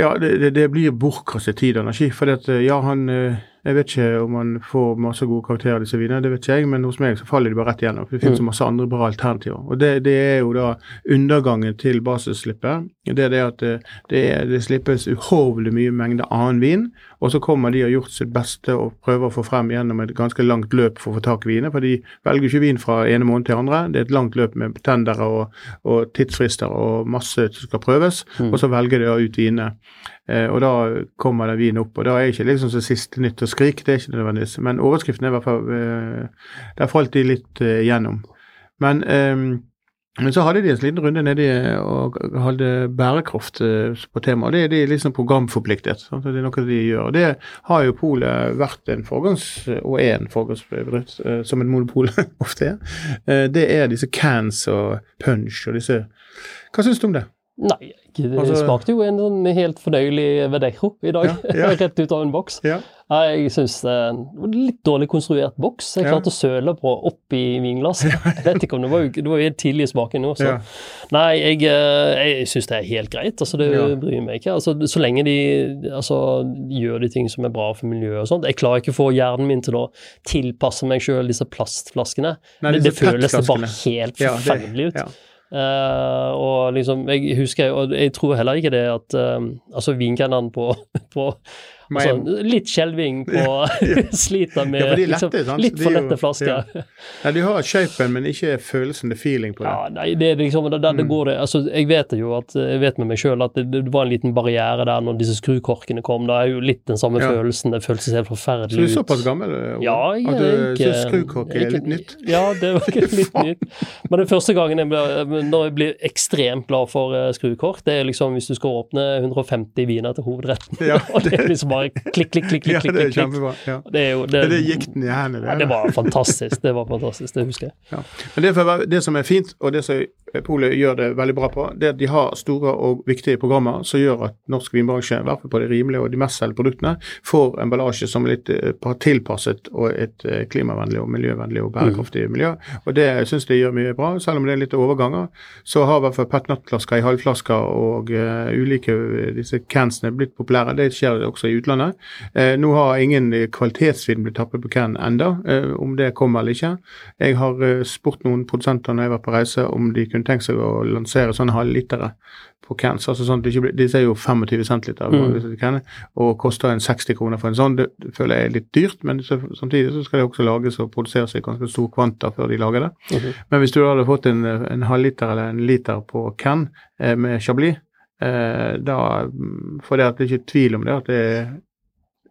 ja, 0.00 0.14
det, 0.18 0.50
det, 0.54 0.68
blir 0.72 0.90
bortkastet 0.90 1.60
tid 1.60 1.78
og 1.78 1.86
energi. 1.86 2.10
For 2.14 2.32
at, 2.32 2.48
ja, 2.62 2.80
han 2.82 3.08
eh, 3.12 3.42
Jeg 3.64 3.76
vet 3.78 3.92
ikke 3.94 4.08
om 4.20 4.34
han 4.36 4.50
får 4.68 4.98
masse 5.00 5.26
gode 5.28 5.46
karakterer, 5.46 5.80
disse 5.80 5.96
vinene, 5.96 6.20
det 6.24 6.34
vet 6.34 6.44
ikke 6.44 6.58
jeg, 6.58 6.68
men 6.68 6.84
hos 6.84 6.98
meg 7.00 7.16
så 7.16 7.24
faller 7.28 7.52
de 7.52 7.56
bare 7.56 7.72
rett 7.72 7.84
igjennom. 7.84 8.04
For 8.04 8.16
det 8.16 8.26
finnes 8.26 8.40
så 8.42 8.44
masse 8.44 8.66
andre 8.66 8.88
bra 8.90 9.06
alternativer. 9.08 9.62
Og 9.64 9.80
det, 9.80 9.92
det 10.04 10.14
er 10.20 10.38
jo 10.42 10.52
da 10.56 10.74
undergangen 11.16 11.78
til 11.80 12.02
basisslippet. 12.04 12.90
Det 13.08 13.24
er 13.24 13.32
det 13.32 13.40
at 13.40 13.62
det, 13.62 13.72
det, 14.12 14.22
det 14.50 14.60
slippes 14.66 15.08
uhorvelig 15.08 15.72
mye 15.76 15.94
mengde 15.96 16.28
annen 16.28 16.60
vin, 16.60 16.86
og 17.24 17.32
så 17.32 17.40
kommer 17.40 17.72
de 17.72 17.80
og 17.80 17.88
har 17.88 17.94
gjort 17.94 18.12
sitt 18.12 18.32
beste 18.34 18.76
og 18.76 18.98
prøver 19.04 19.30
å 19.30 19.32
få 19.32 19.46
frem 19.46 19.72
gjennom 19.72 20.02
et 20.04 20.12
ganske 20.16 20.44
langt 20.44 20.76
løp 20.76 21.00
for 21.00 21.14
å 21.14 21.18
få 21.18 21.24
tak 21.24 21.46
i 21.48 21.54
viner. 21.54 21.72
For 21.72 21.84
de 21.84 21.96
velger 22.28 22.50
ikke 22.50 22.64
vin 22.66 22.80
fra 22.80 23.00
ene 23.08 23.24
måned 23.24 23.48
til 23.48 23.62
andre. 23.62 23.86
Det 23.88 24.02
er 24.02 24.08
et 24.10 24.16
langt 24.18 24.36
løp 24.36 24.58
med 24.60 24.76
tendere 24.84 25.24
og, 25.24 25.62
og 25.88 26.12
tidsfrister 26.16 26.68
og 26.68 27.08
masse 27.08 27.48
som 27.56 27.70
skal 27.70 27.80
prøves, 27.80 28.26
og 28.50 28.58
så 28.60 28.68
velger 28.72 29.00
de 29.00 29.14
ut 29.24 29.40
vinene. 29.40 29.72
Eh, 30.28 30.46
og 30.48 30.62
da 30.64 30.70
kommer 31.20 31.50
det 31.52 31.58
vin 31.60 31.78
opp, 31.82 31.98
og 31.98 32.06
da 32.08 32.16
er 32.16 32.32
ikke 32.32 32.46
liksom 32.48 32.70
så 32.72 32.80
siste 32.84 33.20
nytt 33.20 33.42
og 33.44 33.50
skrik, 33.50 33.84
det 33.84 33.92
er 33.92 34.00
ikke 34.00 34.16
nødvendigvis. 34.16 34.56
Men 34.64 34.80
overskriften 34.80 35.26
er 35.26 35.32
i 35.32 35.36
hvert 35.36 35.44
fall 35.44 35.68
eh, 35.68 36.48
Der 36.78 36.90
falt 36.90 37.12
de 37.12 37.26
litt 37.28 37.60
eh, 37.60 37.84
gjennom. 37.84 38.22
Men, 38.82 39.04
men 40.18 40.32
så 40.34 40.42
hadde 40.42 40.64
de 40.64 40.72
en 40.72 40.80
liten 40.82 40.98
runde 41.00 41.22
nedi 41.22 41.44
og 41.78 42.16
hadde 42.42 42.88
bærekraft 42.90 43.60
på 43.62 44.22
temaet. 44.24 44.56
Det 44.56 44.62
er 44.64 44.72
de 44.72 44.80
liksom 44.90 45.14
programforpliktet. 45.14 46.02
Sant? 46.02 46.26
Det 46.26 46.42
er 46.42 46.44
noe 46.44 46.64
de 46.66 46.80
gjør. 46.80 47.06
Og 47.06 47.14
det 47.14 47.22
har 47.70 47.84
jo 47.86 47.94
Polet 48.00 48.58
vært 48.58 48.90
en 48.92 49.06
forgangs- 49.06 49.68
og 49.76 50.00
er 50.02 50.18
en 50.18 50.28
foregangsbedrift, 50.32 51.20
eh, 51.24 51.44
som 51.46 51.62
et 51.62 51.70
monopol 51.70 52.10
ofte 52.44 52.72
er. 52.72 53.46
Det 53.54 53.64
er 53.78 53.86
disse 53.92 54.10
cans 54.10 54.66
og 54.68 54.98
punch 55.22 55.68
og 55.68 55.78
disse 55.78 56.02
Hva 56.74 56.82
syns 56.82 56.98
du 56.98 57.06
om 57.12 57.14
det? 57.14 57.28
Nei, 57.54 57.92
det 58.16 58.32
Altså- 58.34 58.64
smakte 58.64 58.90
jo 58.90 59.02
en 59.02 59.18
sånn 59.18 59.46
helt 59.54 59.78
fornøyelig 59.78 60.50
Verdejo 60.50 60.96
i 61.06 61.12
dag. 61.14 61.26
Ja, 61.54 61.54
ja. 61.54 61.68
Rett 61.78 61.98
ut 62.00 62.12
av 62.12 62.22
en 62.24 62.32
boks. 62.34 62.60
Ja. 62.66 62.80
Jeg 63.14 63.50
syns 63.52 63.76
det 63.84 63.92
var 63.92 64.46
en 64.48 64.54
litt 64.56 64.80
dårlig 64.82 65.06
konstruert 65.12 65.54
boks. 65.60 65.92
Jeg 66.00 66.08
klarte 66.08 66.32
å 66.32 66.34
søle 66.34 66.72
på 66.74 66.94
oppi 67.10 67.60
vinglasset. 67.62 68.10
Jeg 68.10 68.44
vet 68.46 68.64
ikke 68.64 68.78
om 68.78 68.82
det 68.82 68.90
var 68.90 69.04
det 69.12 69.26
var 69.28 69.42
helt 69.44 69.58
tidlig 69.60 69.86
i 69.86 69.90
smaken 69.92 70.24
nå, 70.24 70.32
så. 70.40 70.54
Nei, 71.14 71.28
jeg, 71.36 71.60
eh, 71.68 72.22
jeg 72.40 72.48
syns 72.50 72.66
det 72.70 72.78
er 72.80 72.88
helt 72.88 73.12
greit. 73.12 73.36
Altså, 73.44 73.60
det 73.60 73.68
bryr 74.02 74.24
meg 74.24 74.40
ikke. 74.40 74.56
Altså, 74.56 74.74
så 74.90 75.02
lenge 75.04 75.22
de 75.28 75.36
altså, 75.92 76.18
gjør 76.74 77.04
de 77.04 77.12
ting 77.12 77.28
som 77.30 77.46
er 77.46 77.52
bra 77.54 77.68
for 77.76 77.86
miljøet 77.92 78.24
og 78.24 78.32
sånt. 78.32 78.48
Jeg 78.50 78.58
klarer 78.58 78.82
ikke 78.82 78.96
å 78.96 78.98
få 78.98 79.10
hjernen 79.14 79.46
min 79.52 79.62
til 79.62 79.78
å 79.78 79.84
tilpasse 80.26 80.88
meg 80.88 81.04
sjøl 81.04 81.30
disse 81.30 81.46
plastflaskene. 81.46 82.34
Nei, 82.64 82.74
det, 82.78 82.82
det 82.88 82.96
føles 82.98 83.38
bare 83.46 83.70
helt 83.84 84.18
forferdelig 84.18 84.90
ut. 84.90 85.14
Eh, 85.54 86.30
og 86.34 86.72
liksom, 86.74 87.06
jeg 87.08 87.36
husker, 87.38 87.70
og 87.70 87.92
jeg 87.94 88.12
tror 88.16 88.34
heller 88.34 88.58
ikke 88.58 88.72
det 88.74 88.82
at 88.90 89.14
uh, 89.14 89.44
altså 89.74 89.94
vinkennene 89.94 90.50
på, 90.52 90.72
på 91.14 91.28
altså, 91.90 92.42
Litt 92.44 92.66
skjelving 92.70 93.24
på 93.28 93.44
Sliter 94.24 94.66
med 94.68 94.80
Ja, 94.80 94.94
lette, 94.94 95.30
liksom, 95.30 95.58
litt 95.60 95.78
for 95.80 95.90
lette 95.94 96.16
flasker. 96.20 96.64
ja. 96.74 96.82
Nei, 97.24 97.32
de 97.36 97.40
har 97.44 97.62
shapen, 97.62 98.12
men 98.12 98.24
ikke 98.30 98.56
følelsen, 98.62 99.10
det 99.12 99.18
feeling 99.20 99.54
på 99.56 99.64
det. 99.64 99.70
Ja, 99.72 99.88
nei, 99.92 100.06
det 100.14 100.32
er 100.32 100.36
liksom, 100.40 100.70
det 100.70 100.80
Mm. 100.94 101.08
går 101.08 101.24
det, 101.26 101.34
altså 101.40 101.60
Jeg 101.72 101.88
vet 101.88 102.12
jo 102.18 102.34
at, 102.36 102.52
jeg 102.54 102.80
vet 102.80 102.98
med 102.98 103.08
meg 103.08 103.18
sjøl 103.18 103.42
at 103.44 103.54
det, 103.56 103.64
det 103.72 103.92
var 103.92 104.04
en 104.06 104.10
liten 104.12 104.34
barriere 104.36 104.84
der 104.86 105.00
når 105.04 105.18
disse 105.18 105.34
skrukorkene 105.40 106.02
kom. 106.06 106.26
Det 106.28 106.34
er 106.34 106.50
jo 106.52 106.60
litt 106.60 106.84
den 106.86 106.96
samme 107.00 107.20
Ja. 107.20 107.30
følelsen. 107.32 107.72
Det 107.72 107.82
føltes 107.82 108.12
helt 108.12 108.26
Så 108.26 108.30
du 108.30 108.34
forferdelig 108.36 108.78
er 108.78 108.84
ut. 108.84 108.94
såpass 108.98 109.24
gammel, 109.24 109.50
Ole? 109.50 109.82
Ja, 109.82 110.12
jeg 110.14 110.26
At 110.28 110.38
du 110.38 110.82
syns 110.84 111.02
skrukork 111.08 111.54
er 111.54 111.70
litt 111.70 111.86
nytt? 111.90 112.16
Ja, 112.28 112.52
det 112.60 112.72
var 112.74 112.86
ikke 112.90 113.08
litt 113.10 113.34
nytt. 113.34 113.64
Men 114.10 114.20
det 114.20 114.28
første 114.30 114.54
gangen 114.54 114.78
jeg 114.78 114.88
ble, 114.88 115.02
når 115.50 115.64
jeg 115.68 115.74
blir 115.74 115.94
ekstremt 116.04 116.66
glad 116.68 116.88
for 116.92 117.14
uh, 117.16 117.32
skrukork, 117.32 117.82
det 117.84 117.98
er 118.00 118.04
liksom 118.08 118.34
hvis 118.38 118.48
du 118.48 118.54
skal 118.54 118.70
åpne 118.84 119.04
150 119.22 119.86
viner 119.90 120.14
til 120.14 120.24
hovedretten. 120.24 120.78
Ja, 120.86 120.98
og 121.14 121.22
det 121.26 121.34
er 121.40 121.48
liksom 121.48 121.73
bare 121.74 121.92
klikk, 122.14 122.32
klikk, 122.32 122.48
klikk, 122.48 122.64
klikk, 122.64 122.80
klikk. 122.80 122.96
det 122.96 123.06
klikk. 123.12 123.62
Ja. 123.68 123.78
Det 123.92 124.02
er 124.02 124.12
jo 124.14 124.26
det, 124.30 124.44
Det 124.54 124.60
gikk 124.64 124.88
den 124.94 125.06
i 125.06 125.12
hendene. 125.12 125.46
ja, 125.50 125.58
det 125.60 125.70
var 125.70 125.90
fantastisk. 125.94 126.62
Det 126.62 126.74
var 126.74 126.88
fantastisk, 126.90 127.34
det 127.34 127.46
husker 127.50 127.70
jeg. 127.70 127.76
Ja. 127.92 128.04
Men 128.36 128.48
det, 128.48 128.90
det 128.90 129.02
som 129.04 129.16
er 129.16 129.26
fint, 129.28 129.56
og 129.60 129.74
det 129.76 129.84
som 129.86 130.04
Polet 130.42 130.72
gjør 130.74 130.96
det 130.98 131.08
veldig 131.14 131.34
bra 131.36 131.48
på, 131.52 131.64
det 131.78 131.86
er 131.86 131.92
at 131.94 131.98
de 132.00 132.08
har 132.10 132.34
store 132.38 132.72
og 132.72 133.04
viktige 133.06 133.38
programmer 133.38 133.84
som 133.86 134.00
gjør 134.00 134.24
at 134.28 134.36
norsk 134.50 134.74
vinbransje, 134.74 135.20
i 135.20 135.26
hvert 135.28 135.42
fall 135.42 135.52
på 135.52 135.60
de 135.62 135.68
rimelige 135.70 136.02
og 136.02 136.10
de 136.10 136.18
mest 136.18 136.40
selgte 136.40 136.58
produktene, 136.58 136.94
får 137.26 137.60
emballasje 137.62 138.08
som 138.10 138.26
er 138.26 138.34
litt 138.34 138.50
eh, 138.50 138.72
tilpasset 139.04 139.70
og 139.72 139.92
et 139.92 140.24
eh, 140.26 140.42
klimavennlig 140.50 141.00
og 141.02 141.10
miljøvennlig 141.14 141.62
og 141.62 141.70
bærekraftig 141.76 142.26
miljø. 142.32 142.54
Og 142.84 142.96
det 142.98 143.06
syns 143.30 143.46
de 143.46 143.60
gjør 143.60 143.76
mye 143.76 143.94
bra, 143.94 144.14
selv 144.22 144.40
om 144.40 144.48
det 144.48 144.56
er 144.56 144.62
litt 144.64 144.74
overganger. 144.74 145.28
Så 145.62 145.84
har 145.86 146.00
i 146.00 146.06
hvert 146.06 146.18
fall 146.18 146.30
petnatflasker 146.32 146.98
i 146.98 147.06
halvflasker 147.06 147.70
og 147.74 148.10
uh, 148.10 148.50
ulike 148.50 148.94
disse 149.36 149.60
cansene 149.70 150.12
blitt 150.14 150.34
populære. 150.38 150.74
Det 150.78 150.90
skjer 150.94 151.22
også 151.28 151.48
i 151.50 151.56
utlandet. 151.58 151.63
Eh, 152.34 152.56
nå 152.60 152.72
har 152.74 152.98
ingen 153.02 153.32
eh, 153.32 153.46
kvalitetsvin 153.48 154.22
blitt 154.24 154.36
tappet 154.36 154.62
på 154.62 154.70
can 154.70 154.96
enda, 154.96 155.32
eh, 155.46 155.70
om 155.78 155.96
det 155.96 156.12
kommer 156.14 156.40
eller 156.40 156.52
ikke. 156.52 156.76
Jeg 157.20 157.36
har 157.36 157.62
eh, 157.62 157.82
spurt 157.84 158.24
noen 158.24 158.46
produsenter 158.46 158.92
når 158.94 159.02
jeg 159.08 159.10
var 159.10 159.22
på 159.24 159.32
reise 159.36 159.66
om 159.68 159.92
de 159.92 160.06
kunne 160.06 160.24
tenkt 160.24 160.44
seg 160.44 160.56
å 160.56 160.82
lansere 160.84 161.32
sånne 161.36 161.52
halvlitere 161.56 162.12
på 162.64 162.74
cans. 162.80 163.08
altså 163.08 163.26
sånn 163.28 163.42
Disse 163.44 163.98
er 163.98 164.06
jo 164.06 164.14
25 164.14 164.64
centiliter 164.64 165.10
Mm. 165.12 165.80
og 166.16 166.38
koster 166.38 166.70
en 166.72 166.80
60 166.80 167.14
kroner 167.14 167.36
for 167.36 167.48
en 167.48 167.54
sånn. 167.54 167.76
Det, 167.76 167.90
det 168.00 168.14
føler 168.16 168.36
jeg 168.36 168.46
er 168.46 168.54
litt 168.54 168.70
dyrt, 168.72 169.04
men 169.04 169.20
så, 169.22 169.36
samtidig 169.54 169.92
så 169.92 170.04
skal 170.06 170.20
det 170.22 170.28
også 170.30 170.42
lages 170.46 170.78
og 170.80 170.90
produseres 170.94 171.34
i 171.34 171.40
ganske 171.44 171.68
stor 171.68 171.90
kvanta 171.92 172.30
før 172.32 172.48
de 172.48 172.56
lager 172.56 172.80
det. 172.86 172.90
Mhm. 173.12 173.34
Men 173.50 173.60
hvis 173.60 173.72
du 173.76 173.82
hadde 173.84 174.06
fått 174.08 174.26
en, 174.26 174.44
en 174.46 174.82
halvliter 174.88 175.30
eller 175.34 175.50
en 175.52 175.60
liter 175.66 176.00
på 176.08 176.34
can 176.38 176.70
eh, 176.98 177.14
med 177.16 177.42
Chablis, 177.42 177.76
eh, 178.22 178.76
da 178.78 178.98
For 179.82 179.96
det 179.96 180.06
at 180.06 180.18
det 180.18 180.26
er 180.28 180.36
ikke 180.38 180.50
tvil 180.52 180.74
om 180.78 180.84
det, 180.84 180.98
at 181.00 181.06
det 181.10 181.22
er 181.38 181.48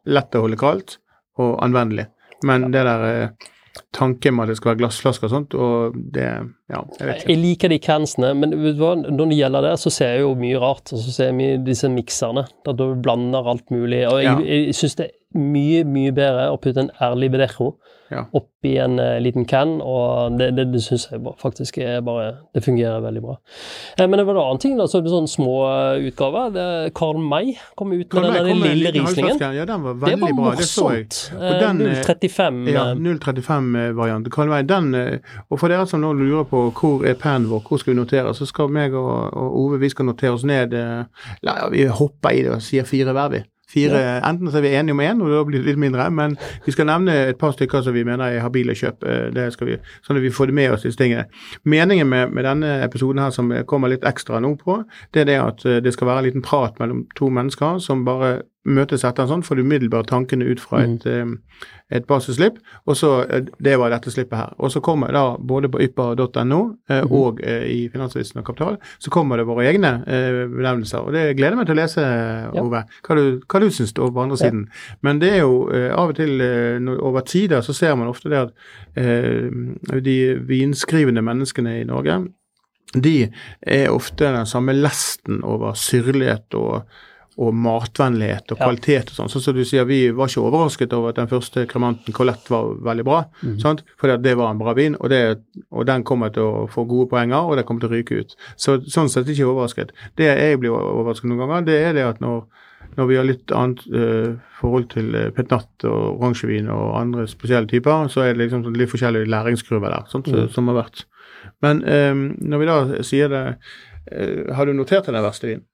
lett 0.06 0.36
å 0.36 0.44
holde 0.46 0.60
kaldt 0.60 0.98
og 1.42 1.58
anvendelig. 1.64 2.08
Men 2.46 2.70
det 2.74 2.84
der 2.86 3.04
eh, 3.08 3.50
tanken 3.96 4.36
med 4.36 4.44
at 4.44 4.52
det 4.54 4.58
skal 4.60 4.74
være 4.74 4.82
glassflasker 4.84 5.26
og 5.30 5.32
sånt, 5.34 5.56
og 5.58 5.96
det 6.14 6.28
Ja, 6.70 6.82
jeg 7.00 7.08
vet 7.08 7.22
ikke. 7.24 7.30
Jeg 7.32 7.40
liker 7.42 7.70
de 7.74 7.80
cansene, 7.82 8.34
men 8.38 8.54
når 8.54 9.26
det 9.32 9.38
gjelder 9.40 9.66
det, 9.70 9.74
så 9.82 9.90
ser 9.94 10.14
jeg 10.14 10.22
jo 10.26 10.36
mye 10.38 10.60
rart. 10.62 10.94
Og 10.94 11.02
så 11.02 11.12
ser 11.14 11.32
jeg 11.32 11.38
mye 11.40 11.58
disse 11.66 11.90
mikserne, 11.90 12.46
der 12.66 12.78
du 12.78 12.86
blander 13.02 13.50
alt 13.50 13.72
mulig. 13.74 14.04
Og 14.10 14.20
jeg, 14.22 14.30
Ja. 14.30 14.40
jeg 14.40 14.76
syns 14.78 14.96
det 15.00 15.06
er 15.08 15.18
mye, 15.34 15.84
mye 15.86 16.12
bedre 16.16 16.50
å 16.54 16.60
putte 16.62 16.80
en 16.88 16.92
ærlig 17.02 17.32
Bedejo 17.34 17.76
Ja. 18.14 18.26
oppi 18.36 18.76
en 18.78 19.00
uh, 19.00 19.16
liten 19.24 19.46
can, 19.50 19.80
og 19.82 20.36
det, 20.38 20.52
det, 20.54 20.68
det 20.74 20.82
syns 20.86 21.08
jeg 21.10 21.22
bare, 21.24 21.34
faktisk 21.42 21.78
er 21.82 22.02
bare 22.06 22.28
Det 22.54 22.62
fungerer 22.62 23.00
veldig 23.02 23.22
bra. 23.24 23.38
Eh, 23.98 24.06
men 24.06 24.20
det 24.20 24.26
var 24.28 24.36
en 24.36 24.42
annen 24.44 24.60
ting, 24.62 24.76
da, 24.78 24.86
så 24.86 25.00
sånne 25.02 25.32
små 25.32 25.56
uh, 25.66 25.98
utgaver. 25.98 26.52
Det- 26.54 26.92
Karl 26.94 27.18
May 27.18 27.56
kom 27.80 27.94
ut 27.96 28.14
med 28.14 28.28
den 28.46 28.60
lille 28.62 28.92
rislingen. 28.94 29.40
Ja, 29.56 29.66
den 29.66 29.82
var 29.88 29.94
Det 29.98 30.02
veldig 30.12 30.30
var 30.36 30.44
bra. 30.44 30.52
Det 30.60 30.68
så 30.70 30.92
jeg. 30.94 31.08
morsomt. 31.08 31.34
Og 31.40 31.64
den, 31.64 31.82
Eh, 31.88 31.98
eh, 31.98 32.04
035 32.04 32.68
Ja, 32.70 32.84
eh, 32.92 33.02
035-variant. 33.02 34.30
Karl 34.32 34.50
May, 34.52 34.62
den, 34.64 34.94
og 35.50 35.60
for 35.60 35.68
dere 35.74 35.88
som 35.90 36.02
nå 36.04 36.14
lurer 36.14 36.46
på 36.50 36.68
hvor 36.78 37.08
er 37.08 37.18
pennen 37.18 37.50
vår, 37.50 37.64
hvor 37.66 37.80
skal 37.82 37.94
vi 37.96 38.00
notere, 38.00 38.36
så 38.38 38.46
skal 38.46 38.70
meg 38.70 38.94
og, 38.94 39.34
og 39.34 39.58
Ove 39.64 39.80
vi 39.82 39.90
skal 39.90 40.06
notere 40.06 40.36
oss 40.36 40.44
ned 40.46 40.74
La, 41.44 41.58
ja, 41.64 41.70
Vi 41.74 41.86
hopper 41.90 42.30
i 42.36 42.44
det 42.46 42.52
og 42.60 42.62
sier 42.62 42.86
fire 42.86 43.14
hver, 43.16 43.30
vi. 43.34 43.44
Fire, 43.74 44.02
Enten 44.30 44.52
så 44.52 44.58
er 44.60 44.66
vi 44.68 44.74
enige 44.78 44.94
om 44.94 45.02
én, 45.02 45.22
og 45.24 45.32
da 45.34 45.44
blir 45.48 45.64
det 45.64 45.72
litt 45.74 45.82
mindre, 45.82 46.06
men 46.14 46.38
vi 46.66 46.72
skal 46.76 46.86
nevne 46.86 47.16
et 47.32 47.40
par 47.42 47.56
stykker 47.56 47.82
som 47.84 47.94
vi 47.96 48.04
mener 48.08 48.26
er 48.26 48.44
habile 48.46 48.76
kjøp. 48.78 49.04
eh, 49.04 49.32
Det 49.34 49.50
skal 49.54 49.68
vi, 49.68 49.78
sånn 50.06 50.18
at 50.18 50.24
vi 50.24 50.30
får 50.32 50.52
det 50.52 50.54
med 50.62 50.72
oss, 50.72 50.84
disse 50.86 50.98
tingene. 51.02 51.26
Meningen 51.66 52.08
med, 52.10 52.32
med 52.32 52.46
denne 52.46 52.84
episoden 52.86 53.20
her 53.24 53.32
som 53.34 53.52
kommer 53.68 53.90
litt 53.90 54.06
ekstra 54.06 54.40
nå 54.40 54.56
på, 54.62 54.84
det 55.14 55.22
er 55.22 55.26
det 55.26 55.40
at 55.42 55.66
eh, 55.66 55.82
det 55.82 55.94
skal 55.94 56.08
være 56.08 56.24
en 56.24 56.30
liten 56.30 56.46
prat 56.46 56.80
mellom 56.80 57.06
to 57.18 57.30
mennesker 57.34 57.80
som 57.80 58.06
bare 58.06 58.42
møtes 58.64 59.04
etter 59.04 59.26
en 59.26 59.30
sånn, 59.30 59.44
får 59.44 59.60
du 59.60 59.64
umiddelbart 59.66 60.08
tankene 60.08 60.46
ut 60.48 60.62
fra 60.64 60.84
et, 60.86 61.04
mm. 61.04 61.34
et 61.98 62.06
basisslipp, 62.08 62.60
og 62.88 62.96
så 62.96 63.12
eh, 63.26 63.44
Det 63.60 63.76
var 63.80 63.92
dette 63.92 64.12
slippet 64.12 64.38
her. 64.40 64.54
Og 64.58 64.72
så 64.72 64.82
kommer 64.84 65.12
da 65.12 65.24
både 65.40 65.70
på 65.72 65.82
ypper.no 65.84 66.60
eh, 66.90 67.04
og 67.04 67.42
eh, 67.44 67.66
i 67.68 67.80
Finansavisen 67.92 68.40
og 68.40 68.48
Kapital, 68.48 68.78
så 69.04 69.12
kommer 69.12 69.38
det 69.38 69.48
våre 69.50 69.68
egne 69.68 69.94
eh, 70.08 70.44
benevnelser. 70.52 71.04
Og 71.04 71.16
det 71.16 71.26
gleder 71.40 71.60
meg 71.60 71.68
til 71.68 71.76
å 71.76 71.82
lese, 71.82 72.06
Ove, 72.64 72.84
hva 73.08 73.18
du, 73.20 73.24
hva 73.44 73.64
du 73.64 73.70
syns 73.72 73.94
på 73.96 74.08
andre 74.08 74.38
Ja. 74.40 74.46
siden. 74.46 74.68
Men 75.02 75.20
det 75.20 75.34
er 75.36 75.42
jo 75.44 75.68
eh, 75.74 75.90
av 75.92 76.14
og 76.14 76.18
til 76.18 76.42
eh, 76.42 76.94
over 77.04 77.28
tider 77.28 77.62
så 77.62 77.76
ser 77.76 77.96
man 78.00 78.08
ofte 78.12 78.32
det 78.32 78.46
at 78.48 78.54
eh, 78.96 79.52
de 80.04 80.18
vinskrivende 80.48 81.22
menneskene 81.22 81.82
i 81.82 81.88
Norge, 81.88 82.22
de 82.94 83.32
er 83.66 83.90
ofte 83.90 84.30
den 84.30 84.46
samme 84.46 84.74
lesten 84.78 85.42
over 85.44 85.74
syrlighet 85.74 86.54
og 86.54 86.84
og 87.42 87.54
matvennlighet 87.58 88.52
og 88.54 88.60
kvalitet 88.60 89.10
og 89.10 89.18
sånn. 89.18 89.32
Sånn 89.32 89.44
som 89.46 89.56
du 89.58 89.64
sier, 89.66 89.88
vi 89.90 90.00
var 90.14 90.30
ikke 90.30 90.44
overrasket 90.46 90.94
over 90.94 91.14
at 91.14 91.20
den 91.22 91.30
første 91.32 91.66
kremanten 91.70 92.16
Colette 92.16 92.54
var 92.54 92.74
veldig 92.86 93.06
bra, 93.08 93.22
sant? 93.62 93.82
fordi 94.02 94.18
at 94.18 94.26
det 94.26 94.36
var 94.40 94.54
en 94.54 94.62
bra 94.62 94.76
vin, 94.78 94.98
og, 95.00 95.10
det, 95.14 95.22
og 95.74 95.88
den 95.90 96.06
kommer 96.08 96.34
til 96.34 96.46
å 96.46 96.66
få 96.72 96.86
gode 96.90 97.10
poenger, 97.14 97.50
og 97.50 97.58
det 97.58 97.66
kommer 97.68 97.86
til 97.86 97.90
å 97.90 97.96
ryke 97.98 98.20
ut. 98.22 98.36
Så 98.60 98.78
sånn 98.86 99.10
sett 99.12 99.32
ikke 99.34 99.50
overrasket. 99.50 99.96
Det 100.20 100.30
jeg 100.30 100.62
blir 100.62 100.76
overrasket 100.76 101.32
noen 101.32 101.42
ganger, 101.46 101.66
det 101.72 101.80
er 101.88 101.98
det 101.98 102.06
at 102.12 102.22
når, 102.24 102.46
når 103.00 103.10
vi 103.10 103.18
har 103.18 103.28
litt 103.28 103.56
annet 103.56 103.82
uh, 103.90 104.38
forhold 104.60 104.92
til 104.94 105.10
uh, 105.18 105.32
petnat 105.34 105.88
og 105.90 106.22
oransjevin 106.22 106.70
og 106.74 107.00
andre 107.02 107.26
spesielle 107.32 107.70
typer, 107.72 108.12
så 108.14 108.28
er 108.28 108.36
det 108.36 108.46
liksom 108.46 108.68
sånn 108.68 108.78
litt 108.78 108.94
forskjellige 108.94 109.32
læringskurver 109.34 109.98
der, 109.98 110.08
sånt, 110.14 110.30
som 110.54 110.70
har 110.70 110.84
vært. 110.84 111.08
Men 111.66 111.82
um, 111.82 112.26
når 112.40 112.62
vi 112.62 112.70
da 112.70 112.80
sier 113.04 113.34
det, 113.34 113.46
uh, 114.14 114.54
har 114.54 114.70
du 114.70 114.78
notert 114.78 115.10
deg 115.10 115.18
den 115.18 115.26
verste 115.26 115.50
vinen? 115.50 115.70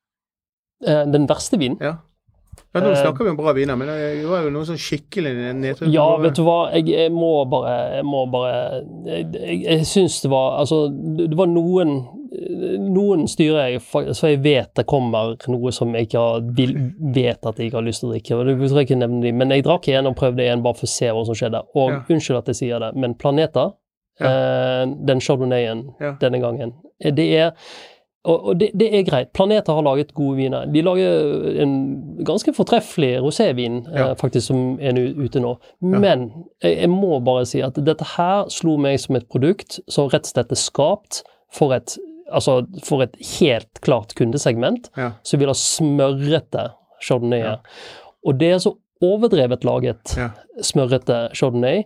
Eh, 0.86 1.06
Den 1.12 1.28
verste 1.30 1.58
vinen 1.60 1.78
Ja. 1.82 1.98
ja 2.74 2.82
nå 2.82 2.92
Eh, 2.92 3.02
snakker 3.02 3.24
vi 3.24 3.30
om 3.32 3.38
bra 3.40 3.54
viner, 3.54 3.76
men 3.76 3.88
det 3.88 4.26
var 4.30 4.44
jo 4.44 4.52
noe 4.54 4.66
sånn 4.68 4.78
skikkelig 4.78 5.34
nedtur. 5.58 5.88
Ja, 5.90 6.06
vet 6.22 6.36
du 6.36 6.44
hva, 6.44 6.70
jeg, 6.74 6.88
jeg 6.94 7.12
må 7.12 7.46
bare 7.50 7.76
Jeg 7.98 8.06
må 8.06 8.26
bare 8.32 8.84
Jeg, 9.06 9.26
jeg, 9.34 9.62
jeg 9.66 9.86
syns 9.90 10.22
det 10.22 10.32
var 10.32 10.60
Altså, 10.60 10.88
det 10.92 11.36
var 11.38 11.48
noen 11.48 12.00
Noen 12.94 13.26
styrer 13.28 13.72
jeg 13.74 13.82
så 14.16 14.30
jeg 14.30 14.42
vet 14.44 14.70
det 14.78 14.86
kommer 14.88 15.34
noe 15.50 15.72
som 15.74 15.96
jeg 15.98 16.08
ikke 16.08 16.22
har, 16.22 16.44
vil, 16.56 16.76
vet 17.16 17.46
at 17.50 17.58
jeg 17.58 17.70
ikke 17.72 17.80
har 17.80 17.86
lyst 17.88 18.04
til 18.04 18.10
å 18.10 18.14
drikke. 18.14 18.36
og 18.38 18.46
tror 18.70 18.80
jeg 18.80 18.88
ikke 18.88 19.00
nevne 19.02 19.22
de, 19.24 19.32
Men 19.34 19.50
jeg 19.56 19.66
drakk 19.66 19.88
en 19.90 20.08
og 20.12 20.16
prøvde 20.20 20.46
en 20.46 20.62
bare 20.64 20.78
for 20.78 20.86
å 20.86 20.92
se 20.94 21.10
hva 21.10 21.24
som 21.26 21.36
skjedde. 21.38 21.64
Og 21.76 21.90
Ja. 21.92 22.00
unnskyld 22.10 22.38
at 22.38 22.52
jeg 22.54 22.56
sier 22.62 22.80
det, 22.80 22.92
men 22.96 23.16
Planeta, 23.16 23.74
eh, 24.22 24.86
den 25.10 25.20
chardonnayen 25.20 25.96
Ja. 26.00 26.14
denne 26.22 26.40
gangen, 26.40 26.74
eh, 27.02 27.12
det 27.12 27.28
er 27.34 27.52
og, 28.26 28.46
og 28.52 28.58
det, 28.60 28.72
det 28.76 28.88
er 28.94 29.04
greit. 29.08 29.30
Planeter 29.34 29.74
har 29.74 29.82
laget 29.86 30.14
gode 30.14 30.36
viner. 30.38 30.66
De 30.74 30.82
lager 30.84 31.62
en 31.64 31.74
ganske 32.28 32.52
fortreffelig 32.54 33.14
rosévin 33.24 33.78
Ja. 33.96 34.10
eh, 34.10 34.16
faktisk 34.20 34.48
som 34.48 34.78
er 34.82 34.92
nu- 34.92 35.24
ute 35.24 35.40
nå. 35.40 35.54
Men 35.82 36.32
jeg, 36.64 36.78
jeg 36.82 36.90
må 36.90 37.20
bare 37.24 37.46
si 37.46 37.62
at 37.62 37.76
dette 37.76 38.04
her 38.18 38.50
slo 38.50 38.76
meg 38.78 39.00
som 39.00 39.16
et 39.16 39.30
produkt 39.32 39.80
som 39.88 40.10
rett 40.12 40.28
og 40.28 40.34
slett 40.34 40.52
er 40.52 40.60
skapt 40.60 41.22
for 41.56 41.72
et, 41.74 41.96
altså 42.32 42.60
for 42.84 43.02
et 43.08 43.16
helt 43.40 43.80
klart 43.82 44.14
kundesegment 44.20 44.90
Ja. 44.98 45.12
som 45.24 45.40
vil 45.40 45.48
ha 45.48 45.54
smørrete 45.56 46.68
chardonnayer. 47.02 47.60
Og 48.28 48.38
det 48.38 48.52
er 48.52 48.58
så 48.60 48.76
overdrevet 49.02 49.64
laget 49.64 50.18
Ja. 50.18 50.30
smørrete 50.62 51.30
chardonnay 51.34 51.84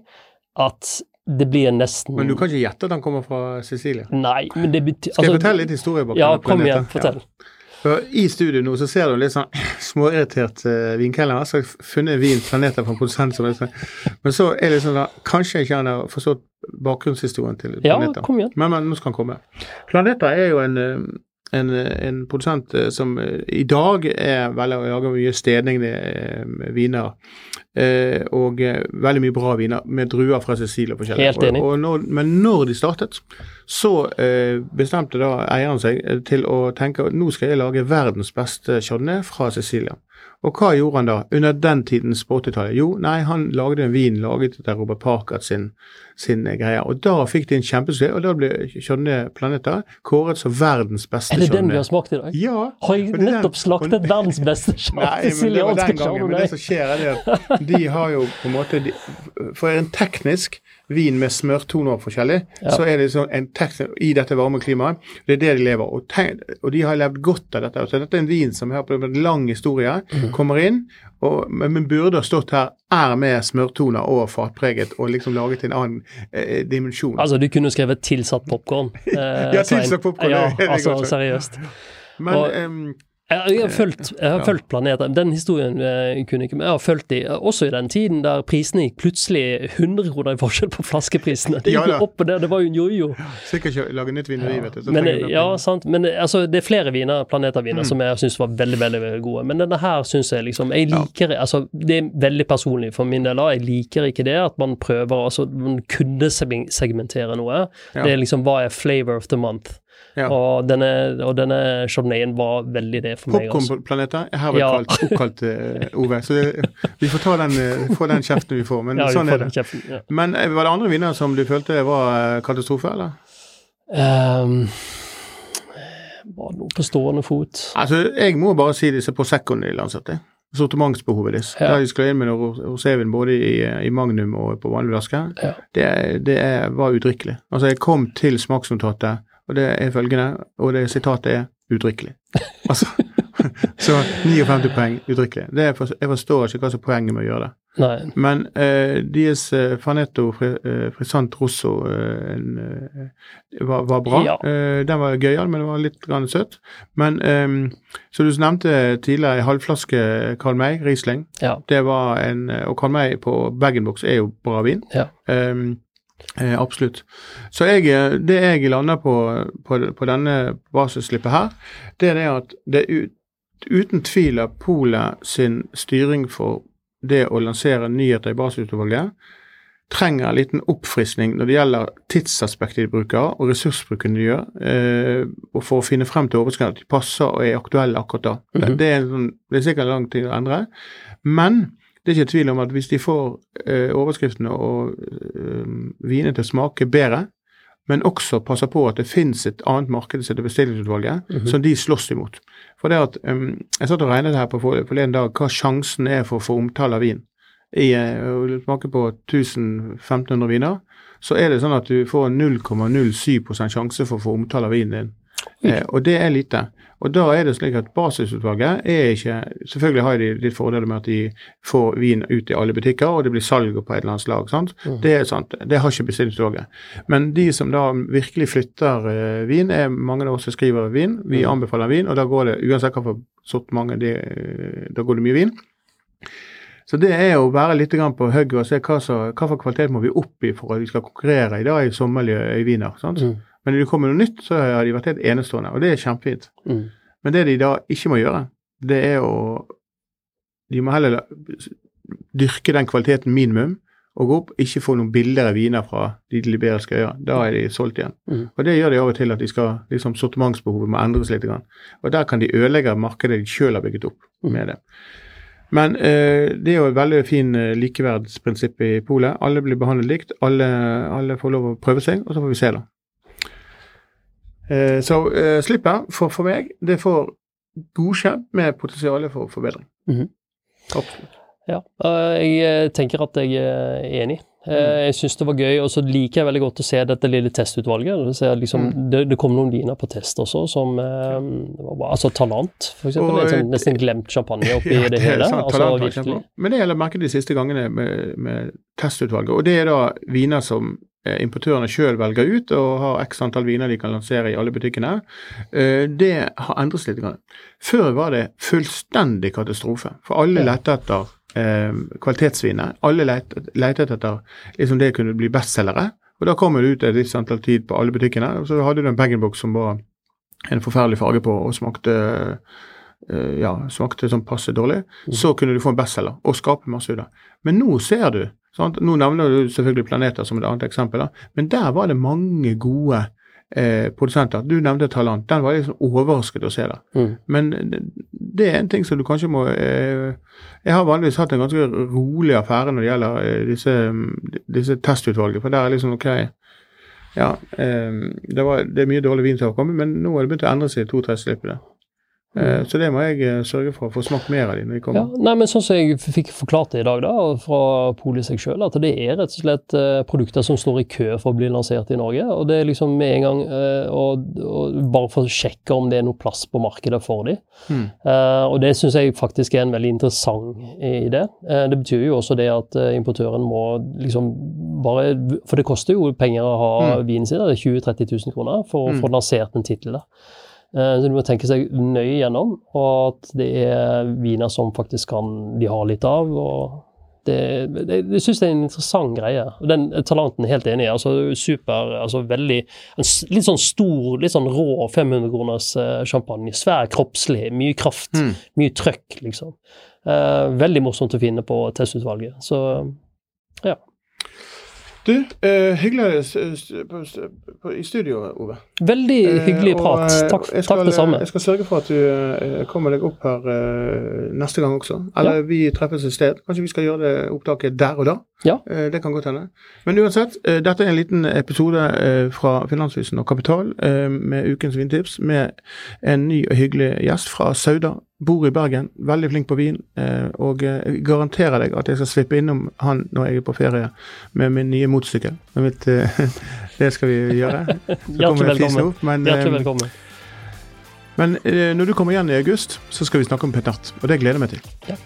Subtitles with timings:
[0.58, 4.08] at det blir nesten Men du kan ikke gjette at han kommer fra Sicilia.
[4.12, 7.22] Nei, men det betyr Skal jeg fortelle litt historie bak Ja, kom igjen, fortell.
[7.24, 7.52] Ja.
[7.84, 9.50] For I studio nå så ser du litt sånn
[9.90, 11.44] småirritert uh, vinkelner.
[11.44, 13.74] Jeg har funnet vin, planeter fra produsent som er sånn.
[14.24, 16.46] Men så er det sånn da, kanskje ikke han har forstått
[16.84, 18.54] bakgrunnshistorien til Ja, kom igjen.
[18.56, 19.40] Men, men nå skal han komme.
[19.92, 21.02] Planeter er jo en, eh,
[21.54, 26.70] en, en produsent eh, som eh, i dag er veldig å lage mye stedende eh,
[26.76, 27.14] viner.
[27.74, 30.98] Eh, og veldig mye bra viner med druer fra Sicilia.
[31.00, 31.26] forskjellig.
[31.26, 31.62] Helt enig.
[31.62, 33.22] Og, og når, men når de startet,
[33.66, 38.34] så eh, bestemte da eieren seg til å tenke at nå skal jeg lage verdens
[38.36, 39.98] beste chardonnay fra Sicilia.
[40.44, 42.74] Og hva gjorde han da, under den tidens på 80-tallet?
[42.76, 45.70] Jo, nei, han lagde en vin laget etter Robert Parkert sin,
[46.20, 46.82] sin greie.
[46.84, 51.38] Og da fikk de en kjempesuksess, og da ble Chardonnay Planeter kåret som verdens beste
[51.38, 52.36] Er det den vi har smakt i dag?
[52.36, 52.66] Ja.
[52.84, 56.28] Har jeg nettopp slaktet og- verdens beste Nei, men det var den gangen.
[56.28, 58.92] Men det som skjer, er det at de har jo på en måte de,
[59.56, 60.60] For en teknisk
[60.92, 65.00] vin med smørtoner forskjellig, så er det sånn en tekst i dette varme klimaet.
[65.28, 67.86] Det er det de lever og, tenk, og de har levd godt av dette.
[67.90, 70.28] Så dette er en vin som har en lang historie, mm.
[70.36, 70.84] kommer inn,
[71.24, 75.76] og, men, burde ha stått her, er med smørtoner og fatpreget og liksom laget en
[75.78, 77.16] annen eh, dimensjon.
[77.20, 78.92] Altså, du kunne skrevet 'tilsatt popkorn'.
[79.14, 81.60] Eh, Ja, tilsatt popcorn, Ja, altså, seriøst.
[82.20, 82.94] men og- em,
[83.32, 85.08] Jeg, har fulgt, jeg har fulgt planeter.
[85.16, 88.44] Den historien jeg kunne ikke, jeg har fulgt de eh, også i den tiden der
[88.46, 89.44] prisene gikk plutselig
[89.80, 91.62] 100 kroner i forskjell på flaskeprisene.
[91.66, 93.08] Det gikk jo opp og ned, det var jo en jojo.
[93.50, 94.92] sikkert ikke lage nytt vineri, vet du.
[94.94, 95.86] Men, ja, sant.
[95.90, 97.88] Men eh, altså, det er flere viner, planeterviner Mm.
[97.90, 99.46] som jeg syns var veldig veldig, gode.
[99.50, 103.24] Men denne her syns jeg liksom Jeg liker altså, Det er veldig personlig for min
[103.26, 103.36] del.
[103.38, 103.48] da.
[103.56, 107.68] Jeg liker ikke det at man prøver altså, Man kunne segmentere noe.
[107.96, 108.04] Ja.
[108.04, 109.80] Det er liksom hva er flavor of the month?
[110.16, 110.28] Ja.
[110.30, 110.88] Og denne,
[111.26, 111.58] og denne
[111.90, 113.48] chardonnayen var veldig det for meg.
[113.50, 113.74] Altså.
[113.74, 114.68] Popkornplaneter er herved Ja.
[114.76, 116.20] kalt, oppkalt uh, Ove.
[116.22, 116.68] Så det,
[117.02, 119.42] vi får ta den, uh, få den kjeften vi får, men Ja, vi sånn er
[119.42, 119.50] det.
[119.56, 120.02] kjeften, ja.
[120.14, 123.16] Men eh, var det andre vinner som du følte var katastrofe, eller?
[123.94, 124.68] Um,
[126.38, 127.66] var det noe på stående fot?
[127.76, 130.20] Altså, jeg må bare si disse Proseccoene de lanserte.
[130.54, 131.56] Sortimentsbehovet deres.
[131.58, 131.72] Ja.
[131.74, 133.54] Da de skal inn med rosévin både i,
[133.88, 135.22] i Magnum og på vanlig flaske,
[135.74, 135.88] det,
[136.28, 137.40] det er, var udrikkelig.
[137.50, 142.14] Altså, jeg kom til smaksnotatet, og det er følgende, og det sitatet er udrikkelig.
[142.70, 142.86] Altså,
[143.86, 145.00] så 59 poeng
[145.64, 147.52] er jeg forstår ikke hva som er poenget med å gjøre det.
[147.82, 147.96] Nei.
[148.22, 153.08] Men eh, deres eh, Fanetto eh, Frisant Rosso eh, en, eh,
[153.66, 154.20] var, var bra.
[154.28, 154.36] Ja.
[154.46, 156.60] Eh, den var gøyal, men den var litt grann søt.
[157.00, 157.56] Men eh,
[158.14, 160.04] så du nevnte tidligere en halvflaske
[160.44, 161.26] Carl May Riesling.
[161.42, 161.56] Ja.
[161.70, 164.86] Det var en eh, Og Carl May på bag-in-box er jo bra vin.
[164.94, 165.10] Ja.
[166.42, 167.04] Eh, absolutt.
[167.52, 167.86] Så jeg,
[168.28, 169.16] det jeg lander på,
[169.66, 171.54] på, på denne basisslippet her,
[172.02, 173.14] det er det at det er ut,
[173.70, 176.64] uten tvil av Polet sin styring for
[177.04, 179.14] det å lansere nyheter i basisutvalget
[179.94, 185.24] trenger en liten oppfriskning når det gjelder tidsaspektet de bruker, og ressursbruken de gjør, eh,
[185.54, 188.36] og for å finne frem til overskrifter at de passer og er aktuelle akkurat da.
[188.58, 190.64] det, det, er sånn, det er sikkert lang tid å endre,
[191.24, 191.64] men
[192.06, 195.66] det er ikke tvil om at hvis de får eh, overskriftene og eh,
[196.04, 197.28] vinene til å smake bedre,
[197.88, 201.74] men også passer på at det finnes et annet marked som heter bestillingsutvalget, som de
[201.76, 202.38] slåss imot.
[202.80, 206.08] For det at, um, Jeg satt og regnet her på for- forleden dag hva sjansen
[206.08, 207.20] er for å få omtale av vin.
[207.76, 210.80] I å smake på 1500 viner,
[211.20, 214.92] så er det sånn at du får 0,07 sjanse for å få omtale av vinen
[214.92, 215.12] din.
[215.64, 216.68] Eh, og det er lite.
[217.04, 221.02] Og da er det slik at basisutvalget er ikke Selvfølgelig har de litt fordeler med
[221.02, 221.18] at de
[221.68, 224.50] får vin ut i alle butikker, og det blir salg på et eller annet slag.
[224.50, 224.74] sant?
[225.04, 225.56] Det er sant.
[225.60, 226.66] Det har ikke bestillingsutvalget.
[227.12, 231.20] Men de som da virkelig flytter eh, vin, er mange av oss som skriver vin.
[231.26, 235.20] Vi anbefaler vin, og da går det uansett hva for mange, det, eh, da går
[235.20, 235.56] det mye vin.
[236.86, 239.60] Så det er å være litt grann på hugget og se hva, så, hva for
[239.60, 242.66] kvalitet må vi opp i for at vi skal konkurrere i dag i sommerlige i
[242.68, 242.96] viner.
[243.02, 243.24] sant?
[243.24, 243.40] Mm.
[243.64, 246.02] Men når det kommer noe nytt, så har de vært helt enestående, og det er
[246.02, 246.50] kjempefint.
[246.68, 246.84] Mm.
[247.24, 248.46] Men det de da ikke må gjøre,
[248.84, 249.64] det er å
[250.74, 251.20] De må heller
[252.34, 253.76] dyrke den kvaliteten minimum
[254.18, 257.18] og gå opp, ikke få noen billigere viner fra de liberiske øyer.
[257.26, 258.14] Da er de solgt igjen.
[258.30, 258.44] Mm.
[258.56, 261.46] Og det gjør de av og til at de skal, liksom sortimentsbehovet må endres litt.
[261.46, 261.66] Grann.
[262.02, 264.78] Og der kan de ødelegge markedet de selv har bygget opp med det.
[265.74, 269.38] Men eh, det er jo et veldig fin eh, likeverdsprinsipp i polet.
[269.42, 270.68] Alle blir behandlet likt, alle,
[271.10, 272.84] alle får lov å prøve seg, og så får vi se, da.
[274.70, 277.30] Eh, så eh, slippet for, for meg, det får
[277.98, 279.86] godkjent med potensial for forbedring.
[280.08, 280.30] Mhm.
[280.96, 281.40] Absolutt.
[281.68, 284.42] Ja, øh, jeg tenker at jeg er enig.
[284.68, 287.28] Eh, Jeg syns det var gøy, og så liker jeg veldig godt å se dette
[287.32, 288.44] lille testutvalget.
[288.60, 292.12] Liksom, det, det kom noen viner på test også, som eh, det var.
[292.16, 293.40] Altså Talant, for eksempel.
[293.44, 295.48] Og- sånn, nesten glemt champagne oppi Ja, det, det hele.
[295.48, 295.72] sant.
[295.72, 296.42] Altså.
[296.58, 299.98] Men det gjelder merket de siste gangene med, med testutvalget, og det er da
[300.32, 304.52] viner som eh, importørene sjøl velger ut og har x antall viner de kan lansere
[304.52, 305.14] i alle butikkene,
[305.72, 307.40] eh, det har endret seg litt.
[307.80, 310.16] Før var det fullstendig katastrofe.
[310.28, 312.96] For alle lette etter kvalitetsvinene, kvalitetsviner.
[313.06, 314.40] Alle lette, etter
[314.80, 316.10] liksom det kunne bli bestselgere.
[316.42, 318.50] Og da kom det ut et visst antall tid på alle butikkene.
[318.60, 320.02] Og så hadde du en bag-in-box som var
[320.72, 322.16] en forferdelig farge på og smakte
[323.30, 327.14] eh, ja, smakte sånn passe dårlig, så kunne du få en bestselger og skape masse
[327.14, 327.48] ut av.
[327.64, 328.44] Men nå ser du
[328.76, 329.00] sant?
[329.02, 331.28] Nå nevner du selvfølgelig Planeter som et annet eksempel, da.
[331.56, 333.26] men der var det mange gode
[333.76, 334.62] eh, produsenter.
[334.62, 335.48] Du nevnte Talant.
[335.50, 337.00] Den var jeg liksom overrasket å se der.
[337.16, 337.36] Mm.
[337.48, 338.04] Men det-
[338.56, 340.34] det er en ting som du kanskje må eh,
[340.86, 344.14] Jeg har vanligvis hatt en ganske rolig affære når det gjelder eh, disse,
[344.74, 346.26] disse testutvalgene, for der er liksom OK
[347.36, 348.12] Ja, eh,
[348.56, 350.68] det, var, det er mye dårlig vin som har kommet, men nå har det begynt
[350.68, 351.80] å endre seg i to-tre slippene.
[351.80, 351.93] Eh,
[352.54, 355.00] så det må jeg eh, sørge for å få smakt mer av de når de
[355.00, 355.38] Ja, kommer.
[355.42, 357.80] nei, men sånn som jeg fikk forklart det i dag, da, fra
[358.20, 361.32] Poli seg sjøl, at det er rett og slett eh, produkter som står i kø
[361.42, 362.46] for å bli lansert i Norge.
[362.54, 366.12] Og det er liksom med en gang eh, og, og Bare for å sjekke om
[366.12, 367.58] det er noe plass på markedet for dem.
[367.90, 368.06] Mm.
[368.26, 371.42] Uh, og det syns jeg faktisk er en veldig interessant idé.
[371.66, 374.52] Uh, det betyr jo også det at eh, importøren må liksom
[375.04, 375.34] bare
[375.68, 377.26] For det koster jo penger å ha Mm.
[377.28, 379.20] vinen sin, det er 20 000-30 000 kroner, for å Mm.
[379.26, 380.24] få lansert en tittel der.
[380.96, 385.30] Eh, Så du må tenke seg nøye gjennom, og at det er viner som faktisk
[385.34, 386.52] kan de har litt av.
[386.52, 387.02] og
[387.46, 389.64] det, det, Jeg syns det er en interessant greie.
[389.82, 391.12] og Den talanten er helt enig i.
[391.12, 392.78] altså Super, altså veldig
[393.18, 396.72] en Litt sånn stor, litt sånn rå 500 kroners eh, champagne.
[396.72, 398.54] Svær, kroppslig, mye kraft, Mm.
[398.78, 399.74] mye trøkk, liksom.
[400.26, 402.54] Eh, veldig morsomt å finne på testutvalget.
[402.64, 402.80] Så
[403.84, 403.96] ja.
[405.28, 406.44] Du, eh, hyggelig
[407.98, 408.76] i studio, Ove.
[409.08, 410.20] Veldig Eh, hyggelig prat.
[410.44, 411.38] eh, Takk, skal, takk det samme.
[411.40, 415.22] Jeg skal sørge for at du eh, kommer deg opp her eh, neste gang også.
[415.38, 416.54] Eller vi treffes et sted.
[416.68, 418.36] Kanskje vi skal gjøre det opptaket der og da.
[418.66, 418.78] Ja.
[418.90, 419.70] Eh, det kan godt hende.
[420.06, 424.74] Men uansett, eh, dette er en liten episode eh, fra Finansvisen og Kapital eh, med
[424.76, 425.70] ukens vintips med
[426.24, 428.14] en ny og hyggelig gjest fra Sauda.
[428.46, 432.20] Bor i Bergen, veldig flink på vin, eh, og eh, jeg garanterer deg at jeg
[432.20, 434.10] skal slippe innom han når jeg er på ferie
[434.60, 435.58] med min nye motorsykkel.
[435.80, 436.40] Eh,
[437.00, 437.84] det skal vi gjøre.
[438.08, 439.14] Hjertelig velkommen.
[439.22, 440.16] men, Hjertelig velkommen.
[441.42, 441.60] men
[441.98, 444.60] når du kommer igjen i august, så skal vi snakke om Petnat, og det gleder
[444.60, 445.14] jeg meg til.
[445.14, 445.22] Ja.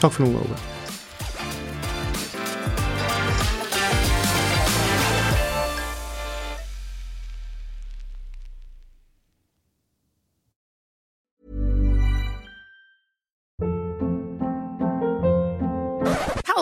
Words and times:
Takk 0.00 0.12
for 0.12 0.26
nå, 0.26 0.34
Ove. 0.36 0.75